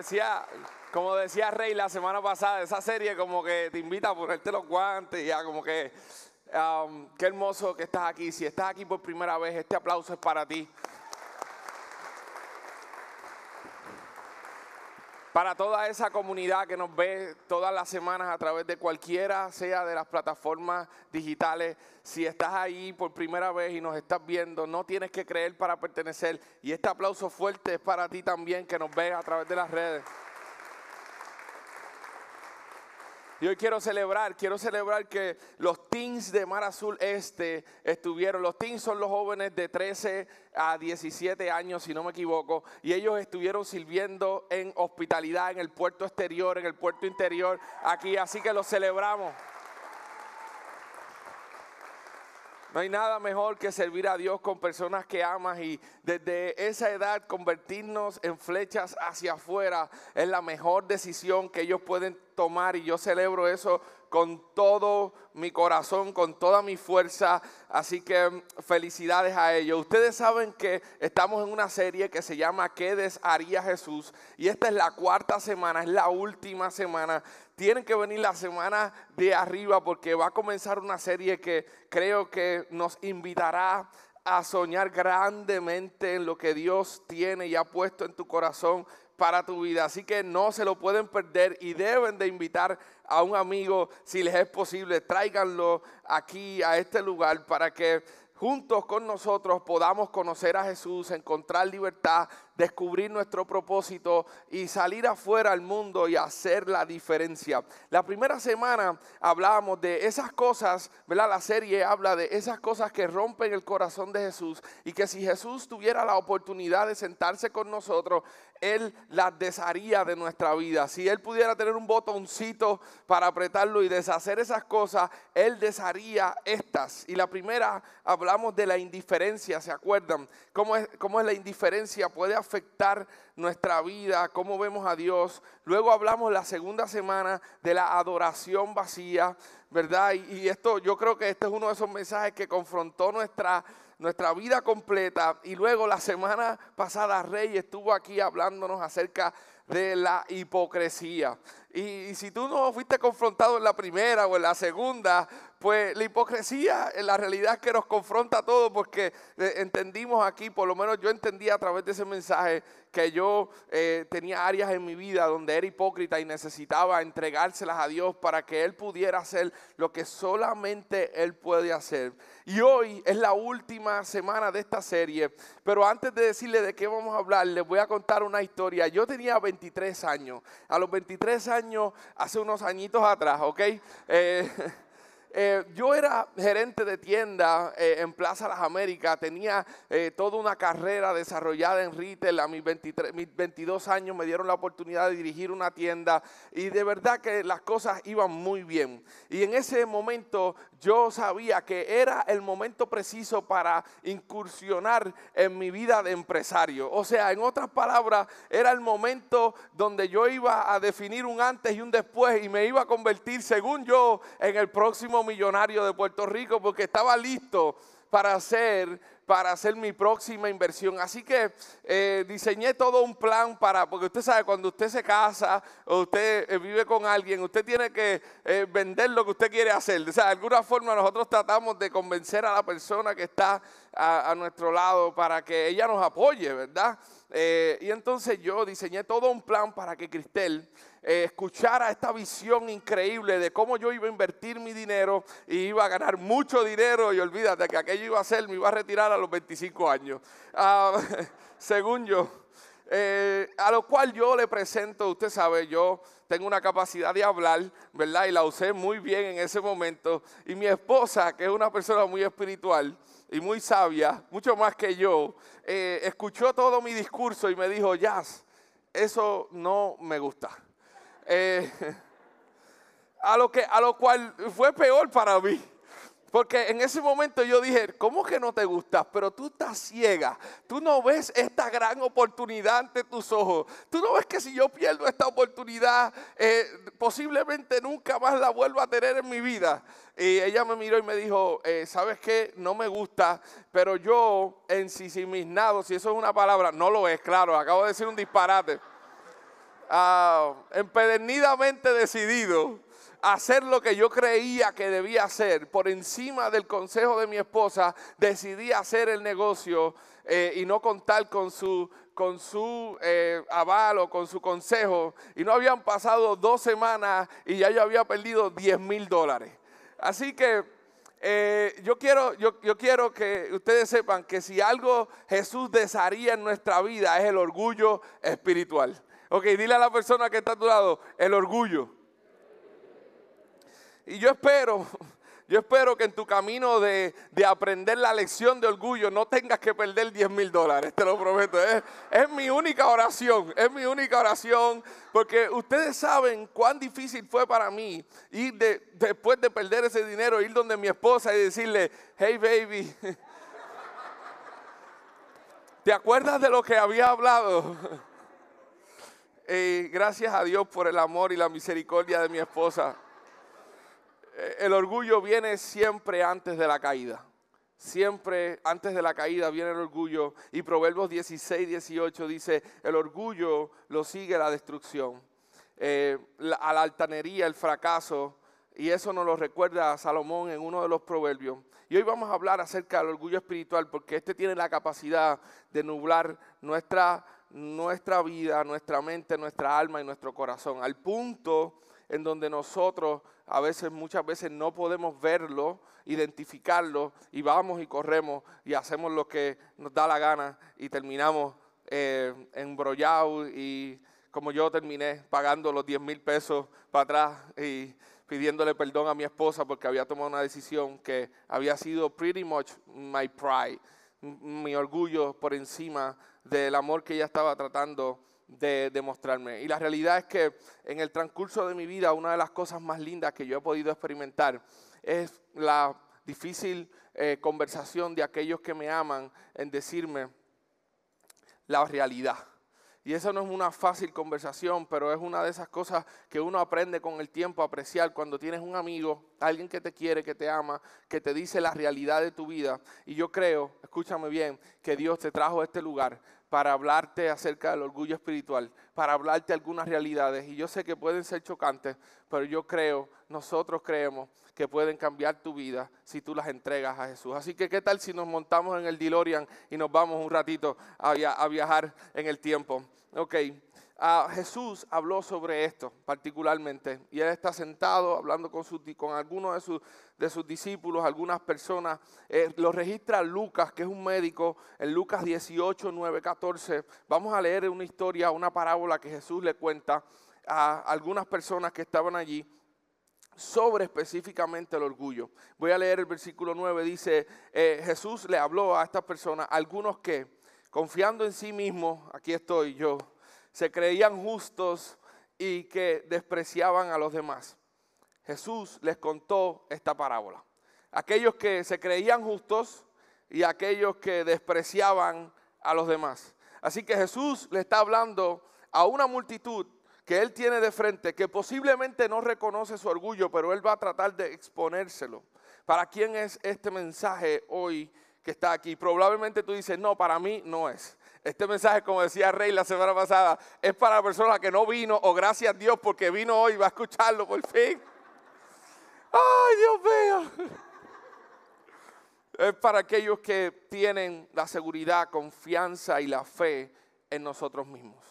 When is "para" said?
10.18-10.46, 15.32-15.54, 25.56-25.78, 27.80-28.08, 89.20-89.44, 97.44-97.70, 123.06-123.28, 168.16-168.44, 203.42-203.84, 218.10-218.34, 219.30-219.52, 223.56-223.88, 235.14-235.44, 239.72-239.96, 275.10-275.38, 347.46-347.70, 406.90-407.02, 446.50-446.72, 448.92-449.14, 515.64-515.86, 519.96-520.18, 523.74-523.96, 532.54-532.78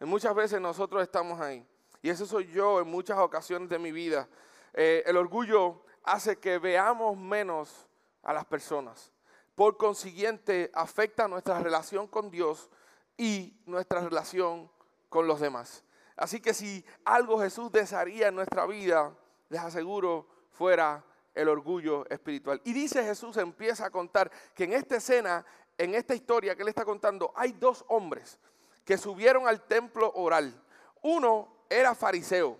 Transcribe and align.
Y 0.00 0.04
muchas 0.04 0.34
veces 0.34 0.60
nosotros 0.60 1.02
estamos 1.02 1.40
ahí. 1.40 1.66
Y 2.00 2.10
eso 2.10 2.26
soy 2.26 2.46
yo 2.46 2.80
en 2.80 2.88
muchas 2.88 3.18
ocasiones 3.18 3.68
de 3.68 3.80
mi 3.80 3.90
vida. 3.90 4.28
Eh, 4.72 5.02
el 5.06 5.16
orgullo 5.16 5.82
hace 6.04 6.36
que 6.38 6.58
veamos 6.58 7.16
menos 7.16 7.88
a 8.22 8.32
las 8.32 8.44
personas. 8.44 9.10
Por 9.54 9.76
consiguiente, 9.76 10.70
afecta 10.74 11.28
nuestra 11.28 11.60
relación 11.60 12.06
con 12.06 12.30
Dios 12.30 12.70
y 13.16 13.54
nuestra 13.66 14.00
relación 14.00 14.70
con 15.08 15.26
los 15.26 15.40
demás. 15.40 15.84
Así 16.16 16.40
que 16.40 16.54
si 16.54 16.84
algo 17.04 17.40
Jesús 17.40 17.70
desearía 17.70 18.28
en 18.28 18.34
nuestra 18.34 18.66
vida, 18.66 19.14
les 19.48 19.60
aseguro, 19.60 20.26
fuera 20.50 21.04
el 21.34 21.48
orgullo 21.48 22.08
espiritual. 22.08 22.60
Y 22.64 22.72
dice 22.72 23.04
Jesús, 23.04 23.36
empieza 23.36 23.86
a 23.86 23.90
contar 23.90 24.30
que 24.54 24.64
en 24.64 24.72
esta 24.72 24.96
escena, 24.96 25.44
en 25.76 25.94
esta 25.94 26.14
historia 26.14 26.54
que 26.54 26.62
él 26.62 26.68
está 26.68 26.84
contando, 26.84 27.32
hay 27.34 27.52
dos 27.52 27.84
hombres 27.88 28.38
que 28.84 28.98
subieron 28.98 29.46
al 29.46 29.66
templo 29.66 30.12
oral. 30.14 30.52
Uno 31.02 31.64
era 31.68 31.94
fariseo 31.94 32.58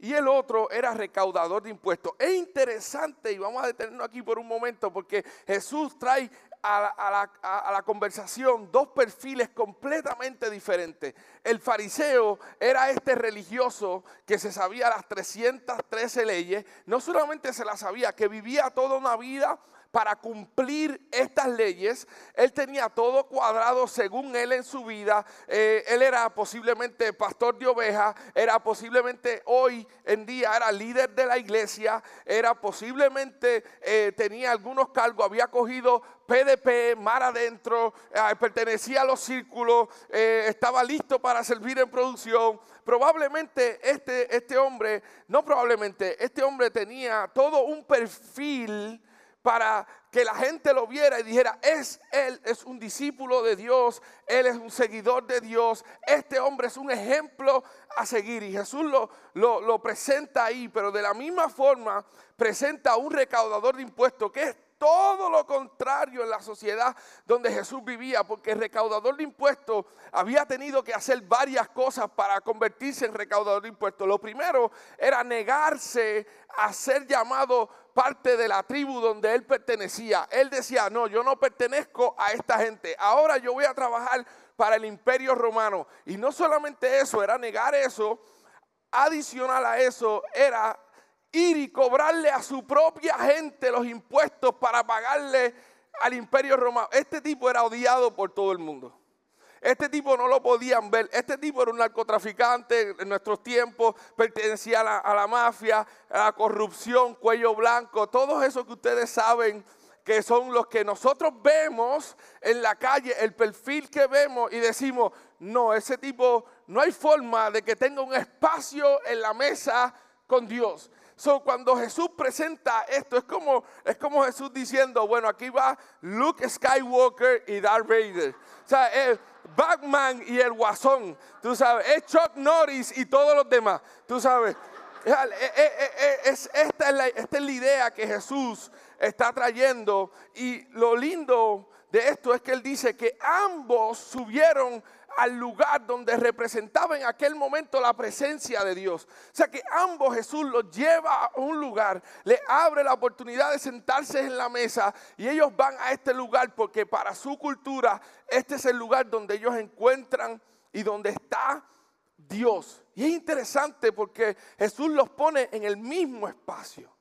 y 0.00 0.14
el 0.14 0.28
otro 0.28 0.70
era 0.70 0.94
recaudador 0.94 1.62
de 1.62 1.70
impuestos. 1.70 2.12
Es 2.18 2.34
interesante 2.34 3.32
y 3.32 3.38
vamos 3.38 3.62
a 3.62 3.66
detenernos 3.66 4.06
aquí 4.06 4.22
por 4.22 4.38
un 4.38 4.48
momento 4.48 4.92
porque 4.92 5.24
Jesús 5.46 5.98
trae 5.98 6.30
a 6.62 7.28
la, 7.72 7.82
conversación 7.82 8.70
dos 8.70 8.88
perfiles 8.88 9.48
completamente 9.50 10.50
diferentes. 10.50 11.14
El 11.42 11.58
fariseo 11.58 12.38
era 12.58 12.90
este 12.90 13.14
religioso 13.14 14.04
que 14.26 14.38
se 14.38 14.52
sabía 14.52 14.90
las 14.90 15.08
313 15.08 16.26
leyes, 16.26 16.64
no 16.86 17.00
solamente 17.00 17.52
se 17.52 17.64
las 17.64 17.80
sabía, 17.80 18.12
que 18.12 18.28
vivía 18.28 18.70
toda 18.70 18.98
una 18.98 19.16
vida 19.16 19.58
para 19.90 20.16
cumplir 20.16 21.00
estas 21.10 21.48
leyes. 21.48 22.06
Él 22.34 22.52
tenía 22.52 22.88
todo 22.88 23.26
cuadrado 23.26 23.86
según 23.86 24.34
él 24.36 24.52
en 24.52 24.64
su 24.64 24.84
vida. 24.84 25.24
Eh, 25.48 25.84
él 25.88 26.02
era 26.02 26.32
posiblemente 26.32 27.12
pastor 27.12 27.58
de 27.58 27.66
ovejas, 27.66 28.14
era 28.34 28.62
posiblemente 28.62 29.42
hoy 29.46 29.86
en 30.04 30.24
día 30.26 30.56
era 30.56 30.70
líder 30.70 31.10
de 31.10 31.26
la 31.26 31.38
iglesia, 31.38 32.02
era 32.24 32.54
posiblemente 32.54 33.64
eh, 33.82 34.12
tenía 34.16 34.52
algunos 34.52 34.90
cargos, 34.90 35.26
había 35.26 35.48
cogido 35.48 36.02
PDP, 36.26 36.96
mar 36.96 37.22
adentro, 37.22 37.92
eh, 38.12 38.36
pertenecía 38.38 39.02
a 39.02 39.04
los 39.04 39.20
círculos, 39.20 39.88
estaba 40.10 40.84
listo 40.84 41.20
para 41.20 41.42
servir 41.42 41.78
en 41.78 41.90
producción. 41.90 42.60
Probablemente 42.84 43.80
este, 43.82 44.34
este 44.34 44.56
hombre, 44.56 45.02
no 45.28 45.44
probablemente, 45.44 46.22
este 46.24 46.42
hombre 46.42 46.70
tenía 46.70 47.30
todo 47.34 47.64
un 47.64 47.84
perfil 47.84 49.00
para 49.42 49.86
que 50.10 50.24
la 50.24 50.34
gente 50.34 50.74
lo 50.74 50.86
viera 50.86 51.20
y 51.20 51.22
dijera, 51.22 51.58
es 51.62 52.00
él, 52.10 52.40
es 52.44 52.64
un 52.64 52.78
discípulo 52.78 53.42
de 53.42 53.56
Dios, 53.56 54.02
él 54.26 54.46
es 54.46 54.56
un 54.56 54.70
seguidor 54.70 55.26
de 55.26 55.40
Dios, 55.40 55.84
este 56.02 56.38
hombre 56.38 56.66
es 56.66 56.76
un 56.76 56.90
ejemplo 56.90 57.62
a 57.96 58.04
seguir. 58.04 58.42
Y 58.42 58.52
Jesús 58.52 58.84
lo, 58.84 59.10
lo, 59.34 59.60
lo 59.60 59.80
presenta 59.80 60.44
ahí, 60.44 60.68
pero 60.68 60.90
de 60.90 61.02
la 61.02 61.14
misma 61.14 61.48
forma 61.48 62.04
presenta 62.36 62.92
a 62.92 62.96
un 62.96 63.12
recaudador 63.12 63.76
de 63.76 63.82
impuestos 63.82 64.30
que 64.32 64.42
es 64.42 64.56
todo 64.80 65.28
lo 65.28 65.46
contrario 65.46 66.22
en 66.22 66.30
la 66.30 66.40
sociedad 66.40 66.96
donde 67.26 67.52
Jesús 67.52 67.84
vivía, 67.84 68.24
porque 68.24 68.52
el 68.52 68.60
recaudador 68.60 69.14
de 69.14 69.24
impuestos 69.24 69.84
había 70.10 70.46
tenido 70.46 70.82
que 70.82 70.94
hacer 70.94 71.20
varias 71.20 71.68
cosas 71.68 72.10
para 72.10 72.40
convertirse 72.40 73.04
en 73.04 73.12
recaudador 73.12 73.60
de 73.60 73.68
impuestos. 73.68 74.08
Lo 74.08 74.18
primero 74.18 74.72
era 74.96 75.22
negarse 75.22 76.26
a 76.56 76.72
ser 76.72 77.06
llamado 77.06 77.68
parte 77.94 78.36
de 78.36 78.48
la 78.48 78.62
tribu 78.62 79.00
donde 79.00 79.34
él 79.34 79.44
pertenecía. 79.44 80.28
Él 80.30 80.50
decía, 80.50 80.90
no, 80.90 81.06
yo 81.06 81.22
no 81.22 81.38
pertenezco 81.38 82.14
a 82.18 82.32
esta 82.32 82.58
gente, 82.58 82.96
ahora 82.98 83.38
yo 83.38 83.52
voy 83.52 83.64
a 83.64 83.74
trabajar 83.74 84.24
para 84.56 84.76
el 84.76 84.84
imperio 84.84 85.34
romano. 85.34 85.86
Y 86.04 86.16
no 86.16 86.32
solamente 86.32 87.00
eso, 87.00 87.22
era 87.22 87.38
negar 87.38 87.74
eso, 87.74 88.20
adicional 88.90 89.64
a 89.64 89.78
eso 89.78 90.22
era 90.34 90.78
ir 91.32 91.56
y 91.56 91.70
cobrarle 91.70 92.28
a 92.30 92.42
su 92.42 92.66
propia 92.66 93.14
gente 93.18 93.70
los 93.70 93.86
impuestos 93.86 94.54
para 94.56 94.84
pagarle 94.84 95.54
al 96.02 96.14
imperio 96.14 96.56
romano. 96.56 96.88
Este 96.92 97.20
tipo 97.20 97.48
era 97.48 97.62
odiado 97.62 98.14
por 98.14 98.32
todo 98.32 98.52
el 98.52 98.58
mundo. 98.58 98.99
Este 99.60 99.90
tipo 99.90 100.16
no 100.16 100.26
lo 100.26 100.42
podían 100.42 100.90
ver. 100.90 101.08
Este 101.12 101.36
tipo 101.36 101.62
era 101.62 101.70
un 101.70 101.78
narcotraficante 101.78 102.96
en 102.98 103.08
nuestros 103.08 103.42
tiempos, 103.42 103.94
pertenecía 104.16 104.80
a 104.80 105.14
la, 105.14 105.26
mafia, 105.26 105.86
a 106.08 106.24
la 106.24 106.32
corrupción, 106.32 107.14
cuello 107.14 107.54
blanco, 107.54 108.08
todo 108.08 108.42
eso 108.42 108.64
que 108.64 108.72
ustedes 108.72 109.10
saben 109.10 109.64
que 110.02 110.22
son 110.22 110.52
los 110.52 110.66
que 110.66 110.82
nosotros 110.82 111.32
vemos 111.42 112.16
en 112.40 112.62
la 112.62 112.74
calle, 112.74 113.14
el 113.20 113.34
perfil 113.34 113.90
que 113.90 114.06
vemos 114.06 114.50
y 114.50 114.58
decimos, 114.58 115.12
no, 115.40 115.74
ese 115.74 115.98
tipo 115.98 116.46
no 116.66 116.80
hay 116.80 116.90
forma 116.90 117.50
de 117.50 117.62
que 117.62 117.76
tenga 117.76 118.00
un 118.00 118.14
espacio 118.14 119.04
en 119.06 119.20
la 119.20 119.34
mesa 119.34 119.94
con 120.26 120.46
Dios. 120.48 120.90
So, 121.16 121.40
cuando 121.40 121.76
Jesús 121.76 122.08
presenta 122.16 122.84
esto, 122.84 123.18
es 123.18 123.24
como, 123.24 123.62
es 123.84 123.98
como 123.98 124.24
Jesús 124.24 124.50
diciendo, 124.54 125.06
bueno, 125.06 125.28
aquí 125.28 125.50
va 125.50 125.78
Luke 126.00 126.48
Skywalker 126.48 127.44
y 127.46 127.60
Darth 127.60 127.86
Vader. 127.86 128.34
O 128.64 128.68
sea, 128.68 128.86
es 128.88 129.18
Batman 129.56 130.22
y 130.26 130.38
el 130.38 130.52
Guasón, 130.52 131.16
tú 131.42 131.54
sabes, 131.56 131.86
es 131.88 132.06
Chuck 132.06 132.36
Norris 132.36 132.96
y 132.96 133.06
todos 133.06 133.34
los 133.34 133.48
demás, 133.48 133.80
tú 134.06 134.20
sabes. 134.20 134.56
Es, 136.24 136.50
esta, 136.52 136.88
es 136.90 136.94
la, 136.94 137.08
esta 137.08 137.38
es 137.38 137.42
la 137.42 137.50
idea 137.50 137.90
que 137.90 138.06
Jesús 138.06 138.70
está 138.98 139.32
trayendo. 139.32 140.12
Y 140.34 140.62
lo 140.72 140.94
lindo 140.94 141.70
de 141.90 142.08
esto 142.08 142.34
es 142.34 142.42
que 142.42 142.52
él 142.52 142.62
dice 142.62 142.96
que 142.96 143.16
ambos 143.20 143.98
subieron 143.98 144.82
al 145.16 145.36
lugar 145.36 145.86
donde 145.86 146.16
representaba 146.16 146.96
en 146.96 147.04
aquel 147.04 147.34
momento 147.34 147.80
la 147.80 147.94
presencia 147.94 148.64
de 148.64 148.74
Dios. 148.74 149.06
O 149.06 149.34
sea 149.34 149.48
que 149.48 149.62
ambos 149.70 150.14
Jesús 150.14 150.44
los 150.44 150.70
lleva 150.70 151.24
a 151.24 151.30
un 151.36 151.60
lugar, 151.60 152.02
le 152.24 152.40
abre 152.48 152.84
la 152.84 152.92
oportunidad 152.92 153.50
de 153.52 153.58
sentarse 153.58 154.20
en 154.20 154.36
la 154.36 154.48
mesa 154.48 154.94
y 155.16 155.28
ellos 155.28 155.54
van 155.56 155.74
a 155.80 155.92
este 155.92 156.14
lugar 156.14 156.54
porque 156.54 156.86
para 156.86 157.14
su 157.14 157.38
cultura 157.38 158.00
este 158.28 158.56
es 158.56 158.64
el 158.64 158.76
lugar 158.76 159.08
donde 159.08 159.34
ellos 159.34 159.56
encuentran 159.56 160.40
y 160.72 160.82
donde 160.82 161.10
está 161.10 161.64
Dios. 162.16 162.82
Y 162.94 163.04
es 163.04 163.10
interesante 163.10 163.92
porque 163.92 164.36
Jesús 164.58 164.90
los 164.90 165.08
pone 165.10 165.48
en 165.52 165.64
el 165.64 165.76
mismo 165.76 166.28
espacio. 166.28 166.94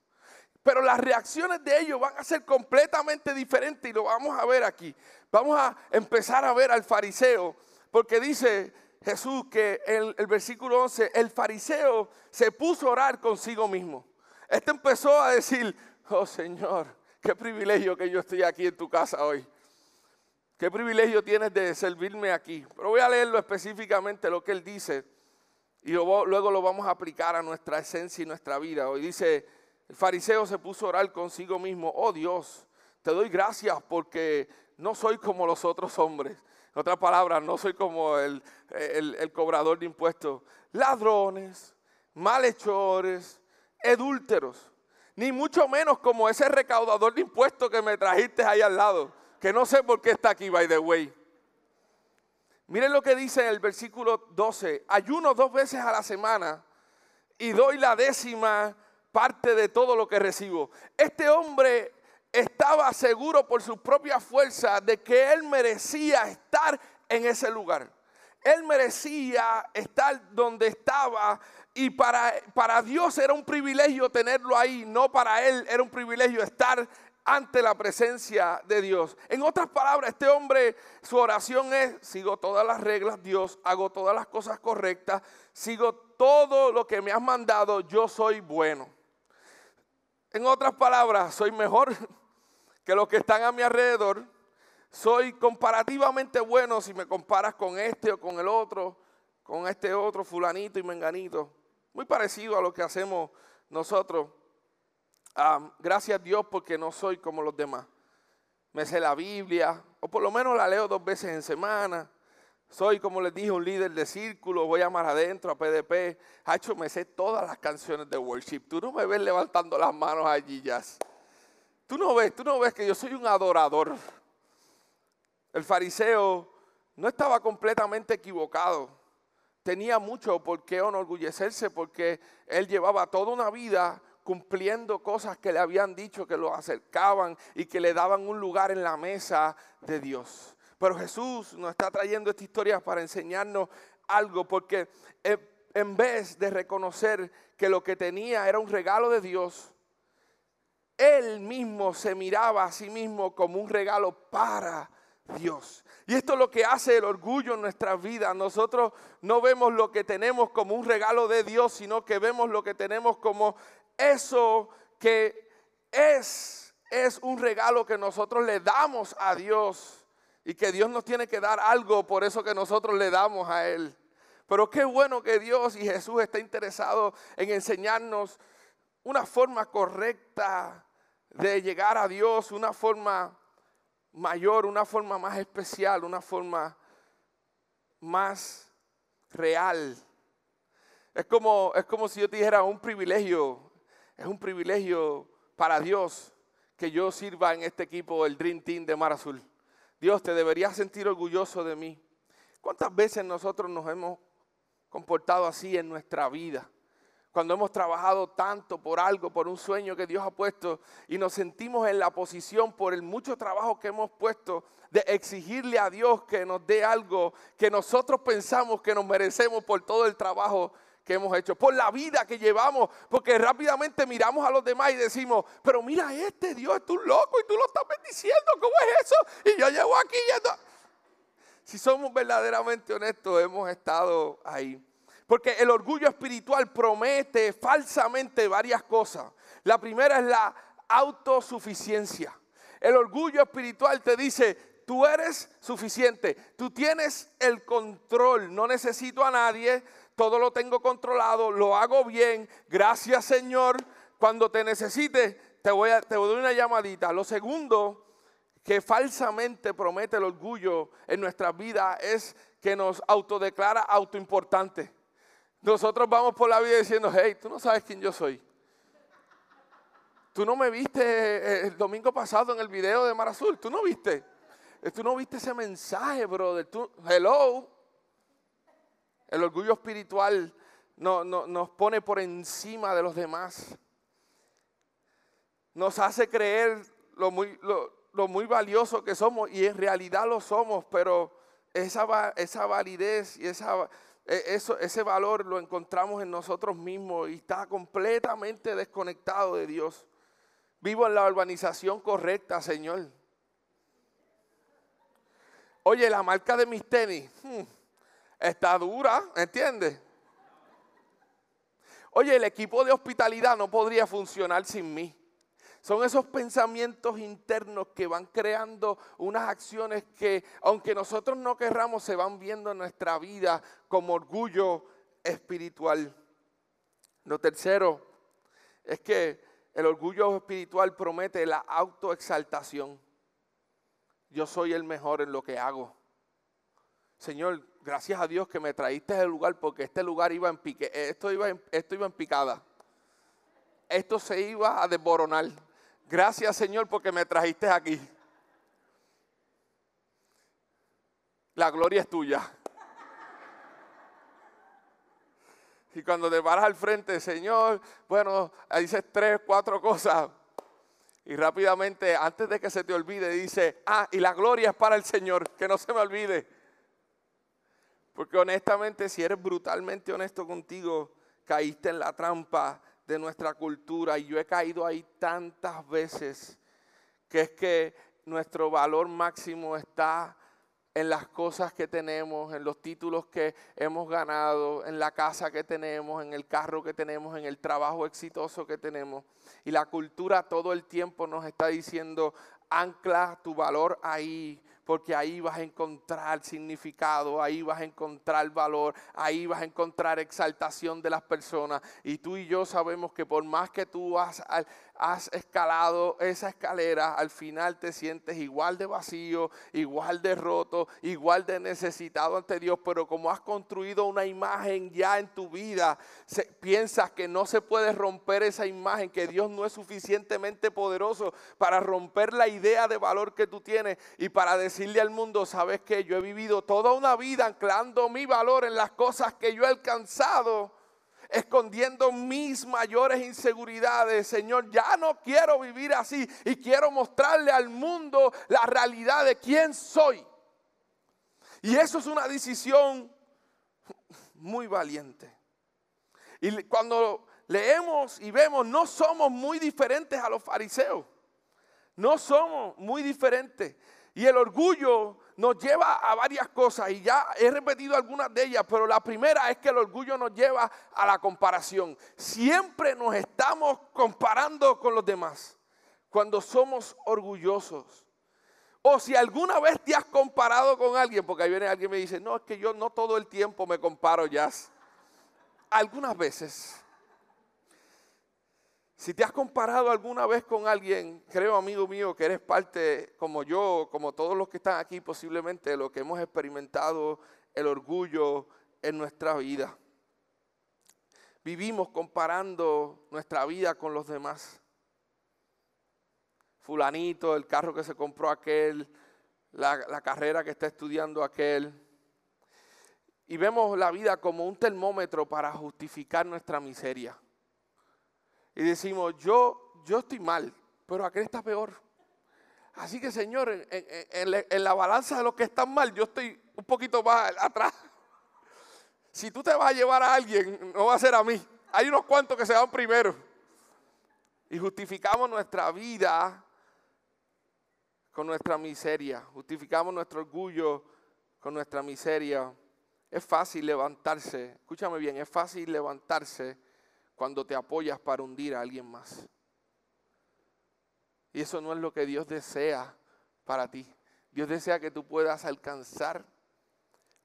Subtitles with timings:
[0.63, 4.63] Pero las reacciones de ellos van a ser completamente diferentes y lo vamos a ver
[4.63, 4.93] aquí.
[5.31, 7.55] Vamos a empezar a ver al fariseo
[7.91, 13.67] porque dice Jesús que en el versículo 11, el fariseo se puso a orar consigo
[13.67, 14.05] mismo.
[14.47, 15.75] Este empezó a decir,
[16.09, 16.87] oh Señor,
[17.21, 19.45] qué privilegio que yo estoy aquí en tu casa hoy.
[20.57, 22.65] Qué privilegio tienes de servirme aquí.
[22.75, 25.05] Pero voy a leerlo específicamente lo que él dice
[25.81, 28.89] y luego lo vamos a aplicar a nuestra esencia y nuestra vida.
[28.89, 29.45] Hoy dice,
[29.87, 32.65] el fariseo se puso a orar consigo mismo, oh Dios,
[33.01, 36.37] te doy gracias porque no soy como los otros hombres
[36.73, 38.41] en otras palabras, no soy como el,
[39.33, 40.41] cobrador de impuestos.
[40.71, 41.75] Ladrones,
[42.13, 43.41] malhechores,
[43.83, 44.69] adúlteros.
[45.15, 49.11] Ni mucho menos como ese recaudador de impuestos que me trajiste ahí al lado.
[49.39, 51.13] Que no sé por qué está aquí, by the way.
[52.67, 54.85] Miren lo que dice en el versículo 12.
[54.87, 56.63] Ayuno dos veces a la semana
[57.37, 58.75] y doy la décima
[59.11, 60.69] parte de todo lo que recibo.
[60.95, 61.93] Este hombre
[62.31, 67.91] estaba seguro por su propia fuerza de que él merecía estar en ese lugar.
[68.43, 71.39] Él merecía estar donde estaba
[71.73, 76.41] y para, para Dios era un privilegio tenerlo ahí, no para él era un privilegio
[76.41, 76.87] estar
[77.25, 79.15] ante la presencia de Dios.
[79.27, 84.15] En otras palabras, este hombre, su oración es, sigo todas las reglas, Dios, hago todas
[84.15, 85.21] las cosas correctas,
[85.53, 88.98] sigo todo lo que me has mandado, yo soy bueno.
[90.31, 91.95] En otras palabras, soy mejor
[92.85, 94.23] que los que están a mi alrededor.
[94.91, 98.97] Soy comparativamente bueno si me comparas con este o con el otro,
[99.43, 101.51] con este otro fulanito y menganito.
[101.93, 103.31] Muy parecido a lo que hacemos
[103.69, 104.29] nosotros.
[105.79, 107.85] gracias a Dios porque no soy como los demás.
[108.73, 112.09] Me sé la Biblia, o por lo menos la leo dos veces en semana.
[112.69, 116.19] Soy, como les dije, un líder de círculo, voy a más adentro, a PDP.
[116.45, 118.61] Hacho, me sé todas las canciones de worship.
[118.69, 120.81] Tú no me ves levantando las manos allí, ya.
[121.87, 123.95] Tú no ves, tú no ves que yo soy un adorador.
[125.51, 126.47] El fariseo
[126.95, 128.87] no estaba completamente equivocado.
[129.63, 135.57] Tenía mucho por qué enorgullecerse porque él llevaba toda una vida cumpliendo cosas que le
[135.57, 139.99] habían dicho que lo acercaban y que le daban un lugar en la mesa de
[139.99, 140.55] Dios.
[140.79, 143.69] Pero Jesús nos está trayendo esta historia para enseñarnos
[144.07, 144.87] algo porque
[145.73, 149.73] en vez de reconocer que lo que tenía era un regalo de Dios,
[150.97, 154.89] él mismo se miraba a sí mismo como un regalo para
[155.37, 155.83] Dios.
[156.07, 158.33] Y esto es lo que hace el orgullo en nuestra vida.
[158.33, 162.63] Nosotros no vemos lo que tenemos como un regalo de Dios, sino que vemos lo
[162.63, 163.55] que tenemos como
[163.97, 165.49] eso que
[165.91, 169.99] es, es un regalo que nosotros le damos a Dios
[170.43, 173.67] y que Dios nos tiene que dar algo por eso que nosotros le damos a
[173.67, 173.95] Él.
[174.47, 178.39] Pero qué bueno que Dios y Jesús está interesado en enseñarnos
[179.03, 180.85] una forma correcta
[181.29, 183.37] de llegar a Dios, una forma
[184.11, 186.75] mayor, una forma más especial, una forma
[187.99, 188.71] más
[189.31, 189.95] real.
[191.13, 193.71] Es como, es como si yo te dijera un privilegio,
[194.17, 196.33] es un privilegio para Dios
[196.75, 199.43] que yo sirva en este equipo, el Dream Team de Mar Azul.
[199.99, 202.01] Dios, te deberías sentir orgulloso de mí.
[202.61, 204.19] ¿Cuántas veces nosotros nos hemos
[204.89, 206.69] comportado así en nuestra vida?
[207.31, 211.33] cuando hemos trabajado tanto por algo, por un sueño que Dios ha puesto y nos
[211.33, 216.23] sentimos en la posición por el mucho trabajo que hemos puesto de exigirle a Dios
[216.23, 220.73] que nos dé algo que nosotros pensamos que nos merecemos por todo el trabajo
[221.09, 224.95] que hemos hecho, por la vida que llevamos, porque rápidamente miramos a los demás y
[224.95, 229.05] decimos, pero mira este Dios, es un loco y tú lo estás bendiciendo, ¿cómo es
[229.05, 229.15] eso?
[229.45, 230.51] Y yo llevo aquí yendo.
[231.63, 234.79] Si somos verdaderamente honestos, hemos estado ahí.
[235.25, 239.31] Porque el orgullo espiritual promete falsamente varias cosas.
[239.63, 240.53] La primera es la
[240.89, 242.37] autosuficiencia.
[242.79, 249.29] El orgullo espiritual te dice, tú eres suficiente, tú tienes el control, no necesito a
[249.29, 249.83] nadie,
[250.19, 253.77] todo lo tengo controlado, lo hago bien, gracias Señor,
[254.17, 257.13] cuando te necesite te voy a te doy una llamadita.
[257.13, 258.05] Lo segundo
[258.61, 264.93] que falsamente promete el orgullo en nuestras vidas es que nos autodeclara autoimportante.
[265.61, 268.41] Nosotros vamos por la vida diciendo, hey, tú no sabes quién yo soy.
[270.33, 273.69] Tú no me viste eh, el domingo pasado en el video de Mar Azul, tú
[273.69, 274.21] no viste.
[274.81, 276.65] Eh, tú no viste ese mensaje, brother.
[276.65, 277.78] Tú, hello.
[279.29, 280.53] El orgullo espiritual
[280.97, 283.77] no, nos pone por encima de los demás.
[285.73, 286.81] Nos hace creer
[287.15, 291.31] lo muy, valioso que somos y en realidad lo somos, pero
[291.73, 292.05] esa,
[292.65, 299.67] validez y e, ese valor lo encontramos en nosotros mismos y está completamente desconectado de
[299.67, 300.05] Dios.
[300.81, 303.11] Vivo en la urbanización correcta, Señor.
[305.83, 307.61] Oye, la marca de mis tenis hmm,
[308.39, 309.99] está dura, ¿entiendes?
[312.11, 315.15] Oye, el equipo de hospitalidad no podría funcionar sin mí.
[315.81, 322.15] Son esos pensamientos internos que van creando unas acciones que, aunque nosotros no querramos, se
[322.15, 324.85] van viendo en nuestra vida como orgullo
[325.23, 326.13] espiritual.
[327.23, 328.05] Lo tercero
[328.83, 329.41] es que
[329.73, 332.99] el orgullo espiritual promete la autoexaltación.
[334.29, 335.95] Yo soy el mejor en lo que hago.
[337.19, 340.89] Señor, gracias a Dios que me traíste el lugar porque este lugar iba en pique,
[340.93, 342.63] esto iba en, picada.
[343.89, 345.47] Esto se iba a desboronar.
[346.07, 347.99] Gracias Señor porque me trajiste aquí.
[351.55, 352.41] La gloria es tuya.
[355.93, 360.29] Y cuando te paras al frente, Señor, bueno, dices tres, cuatro cosas.
[361.25, 364.95] Y rápidamente, antes de que se te olvide, dice, ah, y la gloria es para
[364.95, 366.58] el Señor, que no se me olvide.
[368.19, 371.09] Porque honestamente, si eres brutalmente honesto contigo,
[371.45, 376.59] caíste en la trampa de nuestra cultura y yo he caído ahí tantas veces
[377.29, 380.35] que es que nuestro valor máximo está
[380.93, 385.63] en las cosas que tenemos, en los títulos que hemos ganado, en la casa que
[385.63, 389.23] tenemos, en el carro que tenemos, en el trabajo exitoso que tenemos.
[389.63, 392.33] Y la cultura todo el tiempo nos está diciendo,
[392.69, 398.95] ancla tu valor ahí, porque ahí vas a encontrar significado, ahí vas a encontrar valor,
[399.13, 401.79] ahí vas a encontrar exaltación de las personas.
[402.03, 404.43] Y tú y yo sabemos que por más que tú has,
[404.99, 411.45] has escalado esa escalera, al final te sientes igual de vacío, igual de roto, igual
[411.45, 415.97] de necesitado ante Dios, pero como has construido una imagen ya en tu vida,
[416.61, 421.79] piensas que no se puede romper esa imagen, que Dios no es suficientemente poderoso para
[421.79, 425.81] romper la idea de valor que tú tienes y para decir decirle al mundo, sabes
[425.81, 429.63] que yo he vivido toda una vida anclando mi valor en las cosas que yo
[429.63, 430.71] he alcanzado,
[431.29, 434.27] escondiendo mis mayores inseguridades.
[434.27, 439.73] Señor, ya no quiero vivir así y quiero mostrarle al mundo la realidad de quién
[439.73, 440.25] soy.
[441.61, 443.13] Y eso es una decisión
[444.35, 445.31] muy valiente.
[446.41, 451.05] Y cuando leemos y vemos, no somos muy diferentes a los fariseos.
[451.95, 453.75] No somos muy diferentes.
[454.15, 458.65] Y el orgullo nos lleva a varias cosas y ya he repetido algunas de ellas,
[458.67, 461.97] pero la primera es que el orgullo nos lleva a la comparación.
[462.17, 465.57] Siempre nos estamos comparando con los demás
[466.09, 468.05] cuando somos orgullosos.
[468.81, 471.97] O si alguna vez te has comparado con alguien, porque ahí viene alguien y me
[471.97, 474.49] dice, no, es que yo no todo el tiempo me comparo ya.
[475.69, 476.81] Algunas veces.
[478.99, 483.43] Si te has comparado alguna vez con alguien, creo amigo mío que eres parte, como
[483.43, 487.17] yo, como todos los que están aquí, posiblemente de lo que hemos experimentado,
[487.53, 488.49] el orgullo
[488.81, 489.77] en nuestra vida.
[491.45, 494.59] Vivimos comparando nuestra vida con los demás.
[496.59, 498.85] Fulanito, el carro que se compró aquel,
[499.53, 501.73] la, la carrera que está estudiando aquel.
[503.27, 507.17] Y vemos la vida como un termómetro para justificar nuestra miseria
[508.55, 510.53] y decimos, yo, yo estoy mal,
[510.85, 511.73] pero aquel está peor.
[512.75, 517.03] Así que Señor, en, la balanza de los que están mal, yo estoy un poquito
[517.03, 517.73] más atrás.
[519.11, 521.41] Si tú te vas a llevar a alguien, no va a ser a mí.
[521.71, 523.15] Hay unos cuantos que se van primero.
[524.49, 526.43] Y justificamos nuestra vida
[528.11, 529.21] con nuestra miseria.
[529.33, 530.83] Justificamos nuestro orgullo
[531.39, 532.53] con nuestra miseria.
[533.11, 534.53] Es fácil levantarse.
[534.53, 536.57] Escúchame bien, es fácil levantarse
[537.19, 539.27] cuando te apoyas para hundir a alguien más.
[541.33, 542.95] Y eso no es lo que Dios desea
[543.43, 543.93] para ti.
[544.31, 546.25] Dios desea que tú puedas alcanzar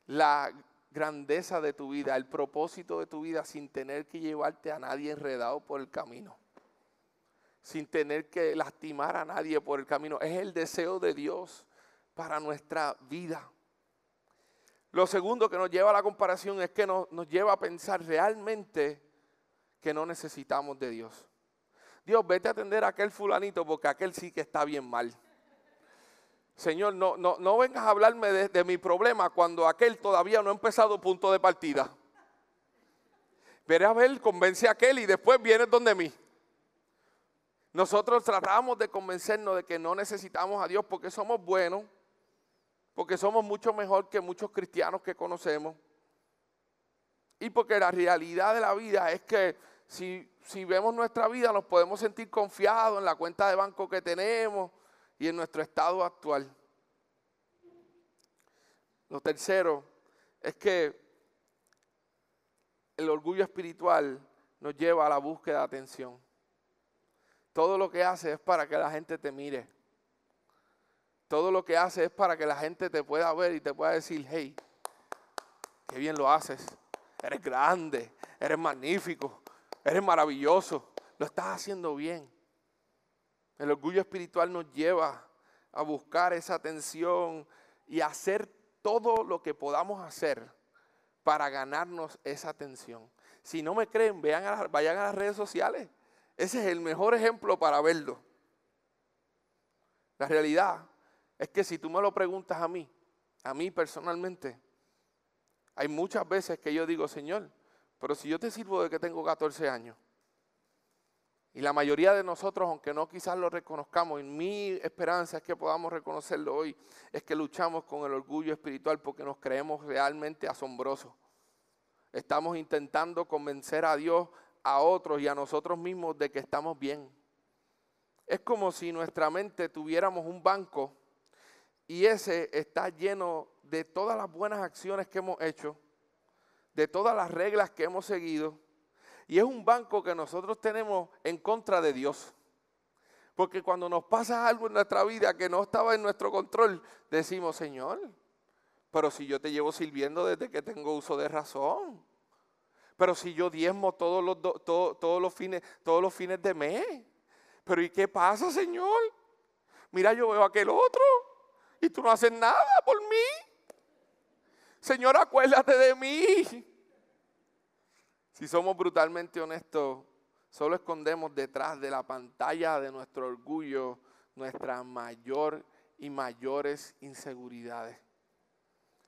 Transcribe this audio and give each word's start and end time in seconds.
la 0.06 0.52
grandeza 0.90 1.60
de 1.60 1.72
tu 1.74 1.90
vida, 1.90 2.16
el 2.16 2.26
propósito 2.26 2.98
de 2.98 3.06
tu 3.06 3.20
vida 3.20 3.44
sin 3.44 3.68
tener 3.68 4.08
que 4.08 4.18
llevarte 4.18 4.72
a 4.72 4.80
nadie 4.80 5.12
enredado 5.12 5.60
por 5.60 5.80
el 5.80 5.88
camino. 5.88 6.36
Sin 7.62 7.86
tener 7.86 8.28
que 8.28 8.56
lastimar 8.56 9.16
a 9.16 9.24
nadie 9.24 9.60
por 9.60 9.78
el 9.78 9.86
camino. 9.86 10.18
Es 10.20 10.36
el 10.38 10.52
deseo 10.52 10.98
de 10.98 11.14
Dios 11.14 11.64
para 12.14 12.40
nuestra 12.40 12.96
vida. 13.02 13.48
Lo 14.90 15.06
segundo 15.06 15.48
que 15.48 15.56
nos 15.56 15.70
lleva 15.70 15.90
a 15.90 15.92
la 15.92 16.02
comparación 16.02 16.60
es 16.60 16.70
que 16.70 16.84
nos, 16.84 17.12
nos 17.12 17.28
lleva 17.28 17.52
a 17.52 17.60
pensar 17.60 18.04
realmente 18.04 19.13
que 19.84 19.92
no 19.92 20.06
necesitamos 20.06 20.78
de 20.78 20.88
Dios. 20.88 21.28
Dios, 22.06 22.26
vete 22.26 22.48
a 22.48 22.52
atender 22.52 22.84
a 22.84 22.88
aquel 22.88 23.10
fulanito 23.10 23.66
porque 23.66 23.86
aquel 23.86 24.14
sí 24.14 24.32
que 24.32 24.40
está 24.40 24.64
bien 24.64 24.88
mal. 24.88 25.14
Señor, 26.56 26.94
no, 26.94 27.18
no, 27.18 27.36
no 27.38 27.58
vengas 27.58 27.84
a 27.84 27.90
hablarme 27.90 28.32
de, 28.32 28.48
de 28.48 28.64
mi 28.64 28.78
problema 28.78 29.28
cuando 29.28 29.68
aquel 29.68 29.98
todavía 29.98 30.42
no 30.42 30.48
ha 30.48 30.54
empezado 30.54 30.98
punto 30.98 31.30
de 31.30 31.38
partida. 31.38 31.90
Veré 33.66 33.84
a 33.84 33.92
ver, 33.92 34.18
convence 34.22 34.66
a 34.66 34.70
aquel 34.70 35.00
y 35.00 35.06
después 35.06 35.40
vienes 35.42 35.68
donde 35.68 35.94
mí. 35.94 36.10
Nosotros 37.74 38.24
tratamos 38.24 38.78
de 38.78 38.88
convencernos 38.88 39.56
de 39.56 39.64
que 39.64 39.78
no 39.78 39.94
necesitamos 39.94 40.64
a 40.64 40.66
Dios 40.66 40.86
porque 40.86 41.10
somos 41.10 41.44
buenos, 41.44 41.82
porque 42.94 43.18
somos 43.18 43.44
mucho 43.44 43.74
mejor 43.74 44.08
que 44.08 44.22
muchos 44.22 44.50
cristianos 44.50 45.02
que 45.02 45.14
conocemos. 45.14 45.76
Y 47.38 47.50
porque 47.50 47.78
la 47.78 47.90
realidad 47.90 48.54
de 48.54 48.60
la 48.60 48.72
vida 48.74 49.10
es 49.12 49.20
que 49.22 49.73
si, 49.94 50.64
vemos 50.64 50.92
nuestra 50.92 51.28
vida, 51.28 51.52
nos 51.52 51.64
podemos 51.64 52.00
sentir 52.00 52.28
confiados 52.28 52.98
en 52.98 53.04
la 53.04 53.14
cuenta 53.14 53.48
de 53.48 53.54
banco 53.54 53.88
que 53.88 54.02
tenemos 54.02 54.70
y 55.18 55.28
en 55.28 55.36
nuestro 55.36 55.62
estado 55.62 56.02
actual. 56.02 56.52
Lo 59.08 59.20
tercero 59.20 59.84
es 60.40 60.54
que 60.56 61.00
el 62.96 63.08
orgullo 63.08 63.44
espiritual 63.44 64.20
nos 64.58 64.74
lleva 64.76 65.06
a 65.06 65.08
la 65.08 65.18
búsqueda 65.18 65.58
de 65.58 65.64
atención. 65.64 66.20
Todo 67.52 67.78
lo 67.78 67.88
que 67.88 68.02
hace 68.02 68.32
es 68.32 68.40
para 68.40 68.66
que 68.66 68.76
la 68.76 68.90
gente 68.90 69.16
te 69.16 69.30
mire. 69.30 69.68
Todo 71.28 71.52
lo 71.52 71.64
que 71.64 71.76
hace 71.76 72.04
es 72.04 72.10
para 72.10 72.36
que 72.36 72.46
la 72.46 72.56
gente 72.56 72.90
te 72.90 73.04
pueda 73.04 73.32
ver 73.32 73.54
y 73.54 73.60
te 73.60 73.72
pueda 73.72 73.92
decir, 73.92 74.26
hey, 74.28 74.56
qué 75.86 75.98
bien 75.98 76.16
lo 76.16 76.30
haces. 76.30 76.66
Eres 77.22 77.40
grande, 77.40 78.12
eres 78.40 78.58
magnífico, 78.58 79.43
Eres 79.84 80.02
maravilloso. 80.02 80.90
Lo 81.18 81.26
estás 81.26 81.46
haciendo 81.46 81.94
bien. 81.94 82.28
El 83.58 83.70
orgullo 83.70 84.00
espiritual 84.00 84.52
nos 84.52 84.72
lleva 84.72 85.24
a 85.70 85.82
buscar 85.82 86.32
esa 86.32 86.54
atención 86.54 87.46
y 87.86 88.00
a 88.00 88.06
hacer 88.06 88.46
todo 88.82 89.22
lo 89.22 89.42
que 89.42 89.54
podamos 89.54 90.02
hacer 90.02 90.50
para 91.22 91.48
ganarnos 91.50 92.18
esa 92.24 92.50
atención. 92.50 93.08
Si 93.42 93.62
no 93.62 93.74
me 93.74 93.86
creen, 93.86 94.22
vayan 94.22 94.96
a 94.96 95.04
las 95.04 95.14
redes 95.14 95.36
sociales. 95.36 95.88
Ese 96.36 96.60
es 96.60 96.66
el 96.66 96.80
mejor 96.80 97.14
ejemplo 97.14 97.58
para 97.58 97.80
verlo. 97.80 98.18
La 100.18 100.26
realidad 100.26 100.86
es 101.38 101.48
que 101.48 101.62
si 101.62 101.78
tú 101.78 101.90
me 101.90 102.00
lo 102.00 102.12
preguntas 102.12 102.60
a 102.60 102.68
mí, 102.68 102.90
a 103.42 103.54
mí 103.54 103.70
personalmente, 103.70 104.58
hay 105.74 105.88
muchas 105.88 106.26
veces 106.28 106.58
que 106.58 106.72
yo 106.72 106.86
digo, 106.86 107.06
Señor, 107.08 107.50
pero 108.04 108.14
si 108.14 108.28
yo 108.28 108.38
te 108.38 108.50
sirvo 108.50 108.82
de 108.82 108.90
que 108.90 108.98
tengo 108.98 109.24
14 109.24 109.66
años, 109.66 109.96
y 111.54 111.62
la 111.62 111.72
mayoría 111.72 112.12
de 112.12 112.22
nosotros, 112.22 112.68
aunque 112.68 112.92
no 112.92 113.08
quizás 113.08 113.34
lo 113.38 113.48
reconozcamos, 113.48 114.20
y 114.20 114.24
mi 114.24 114.72
esperanza 114.82 115.38
es 115.38 115.42
que 115.42 115.56
podamos 115.56 115.90
reconocerlo 115.90 116.54
hoy, 116.54 116.76
es 117.10 117.22
que 117.22 117.34
luchamos 117.34 117.84
con 117.84 118.04
el 118.04 118.12
orgullo 118.12 118.52
espiritual 118.52 119.00
porque 119.00 119.24
nos 119.24 119.38
creemos 119.38 119.82
realmente 119.86 120.46
asombrosos. 120.46 121.14
Estamos 122.12 122.58
intentando 122.58 123.24
convencer 123.24 123.86
a 123.86 123.96
Dios, 123.96 124.28
a 124.62 124.80
otros 124.80 125.18
y 125.22 125.26
a 125.26 125.34
nosotros 125.34 125.78
mismos 125.78 126.18
de 126.18 126.30
que 126.30 126.40
estamos 126.40 126.78
bien. 126.78 127.10
Es 128.26 128.40
como 128.40 128.70
si 128.70 128.92
nuestra 128.92 129.30
mente 129.30 129.70
tuviéramos 129.70 130.26
un 130.26 130.42
banco 130.42 130.92
y 131.86 132.04
ese 132.04 132.50
está 132.52 132.90
lleno 132.90 133.48
de 133.62 133.82
todas 133.82 134.14
las 134.14 134.30
buenas 134.30 134.60
acciones 134.60 135.08
que 135.08 135.20
hemos 135.20 135.40
hecho 135.40 135.78
de 136.74 136.88
todas 136.88 137.16
las 137.16 137.30
reglas 137.30 137.70
que 137.70 137.84
hemos 137.84 138.04
seguido. 138.04 138.58
Y 139.26 139.38
es 139.38 139.44
un 139.44 139.64
banco 139.64 140.02
que 140.02 140.14
nosotros 140.14 140.60
tenemos 140.60 141.08
en 141.22 141.38
contra 141.38 141.80
de 141.80 141.92
Dios. 141.92 142.34
Porque 143.34 143.62
cuando 143.62 143.88
nos 143.88 144.04
pasa 144.04 144.46
algo 144.46 144.66
en 144.66 144.74
nuestra 144.74 145.02
vida 145.04 145.36
que 145.36 145.48
no 145.48 145.62
estaba 145.62 145.94
en 145.94 146.02
nuestro 146.02 146.30
control, 146.30 146.82
decimos, 147.10 147.56
Señor, 147.56 148.00
pero 148.90 149.10
si 149.10 149.26
yo 149.26 149.40
te 149.40 149.50
llevo 149.50 149.72
sirviendo 149.72 150.24
desde 150.24 150.50
que 150.50 150.62
tengo 150.62 150.94
uso 150.94 151.16
de 151.16 151.28
razón. 151.28 152.04
Pero 152.96 153.14
si 153.14 153.34
yo 153.34 153.50
diezmo 153.50 153.92
todos 153.92 154.22
los, 154.22 154.40
todos 154.64 155.20
los, 155.20 155.34
fines, 155.34 155.62
todos 155.82 156.00
los 156.00 156.14
fines 156.14 156.40
de 156.40 156.54
mes. 156.54 156.86
Pero 157.64 157.82
¿y 157.82 157.90
qué 157.90 158.06
pasa, 158.06 158.52
Señor? 158.52 159.00
Mira, 159.90 160.12
yo 160.12 160.28
veo 160.28 160.44
aquel 160.44 160.68
otro 160.68 161.02
y 161.80 161.90
tú 161.90 162.02
no 162.02 162.10
haces 162.10 162.30
nada 162.30 162.82
por 162.84 163.00
mí. 163.02 163.43
Señor, 164.84 165.16
acuérdate 165.16 165.78
de 165.78 165.94
mí. 165.94 166.44
Si 168.32 168.46
somos 168.46 168.76
brutalmente 168.76 169.40
honestos, 169.40 170.04
solo 170.50 170.74
escondemos 170.74 171.34
detrás 171.34 171.80
de 171.80 171.90
la 171.90 172.02
pantalla 172.02 172.78
de 172.78 172.92
nuestro 172.92 173.28
orgullo 173.28 173.98
nuestra 174.34 174.82
mayor 174.82 175.64
y 175.96 176.10
mayores 176.10 176.94
inseguridades. 177.00 177.96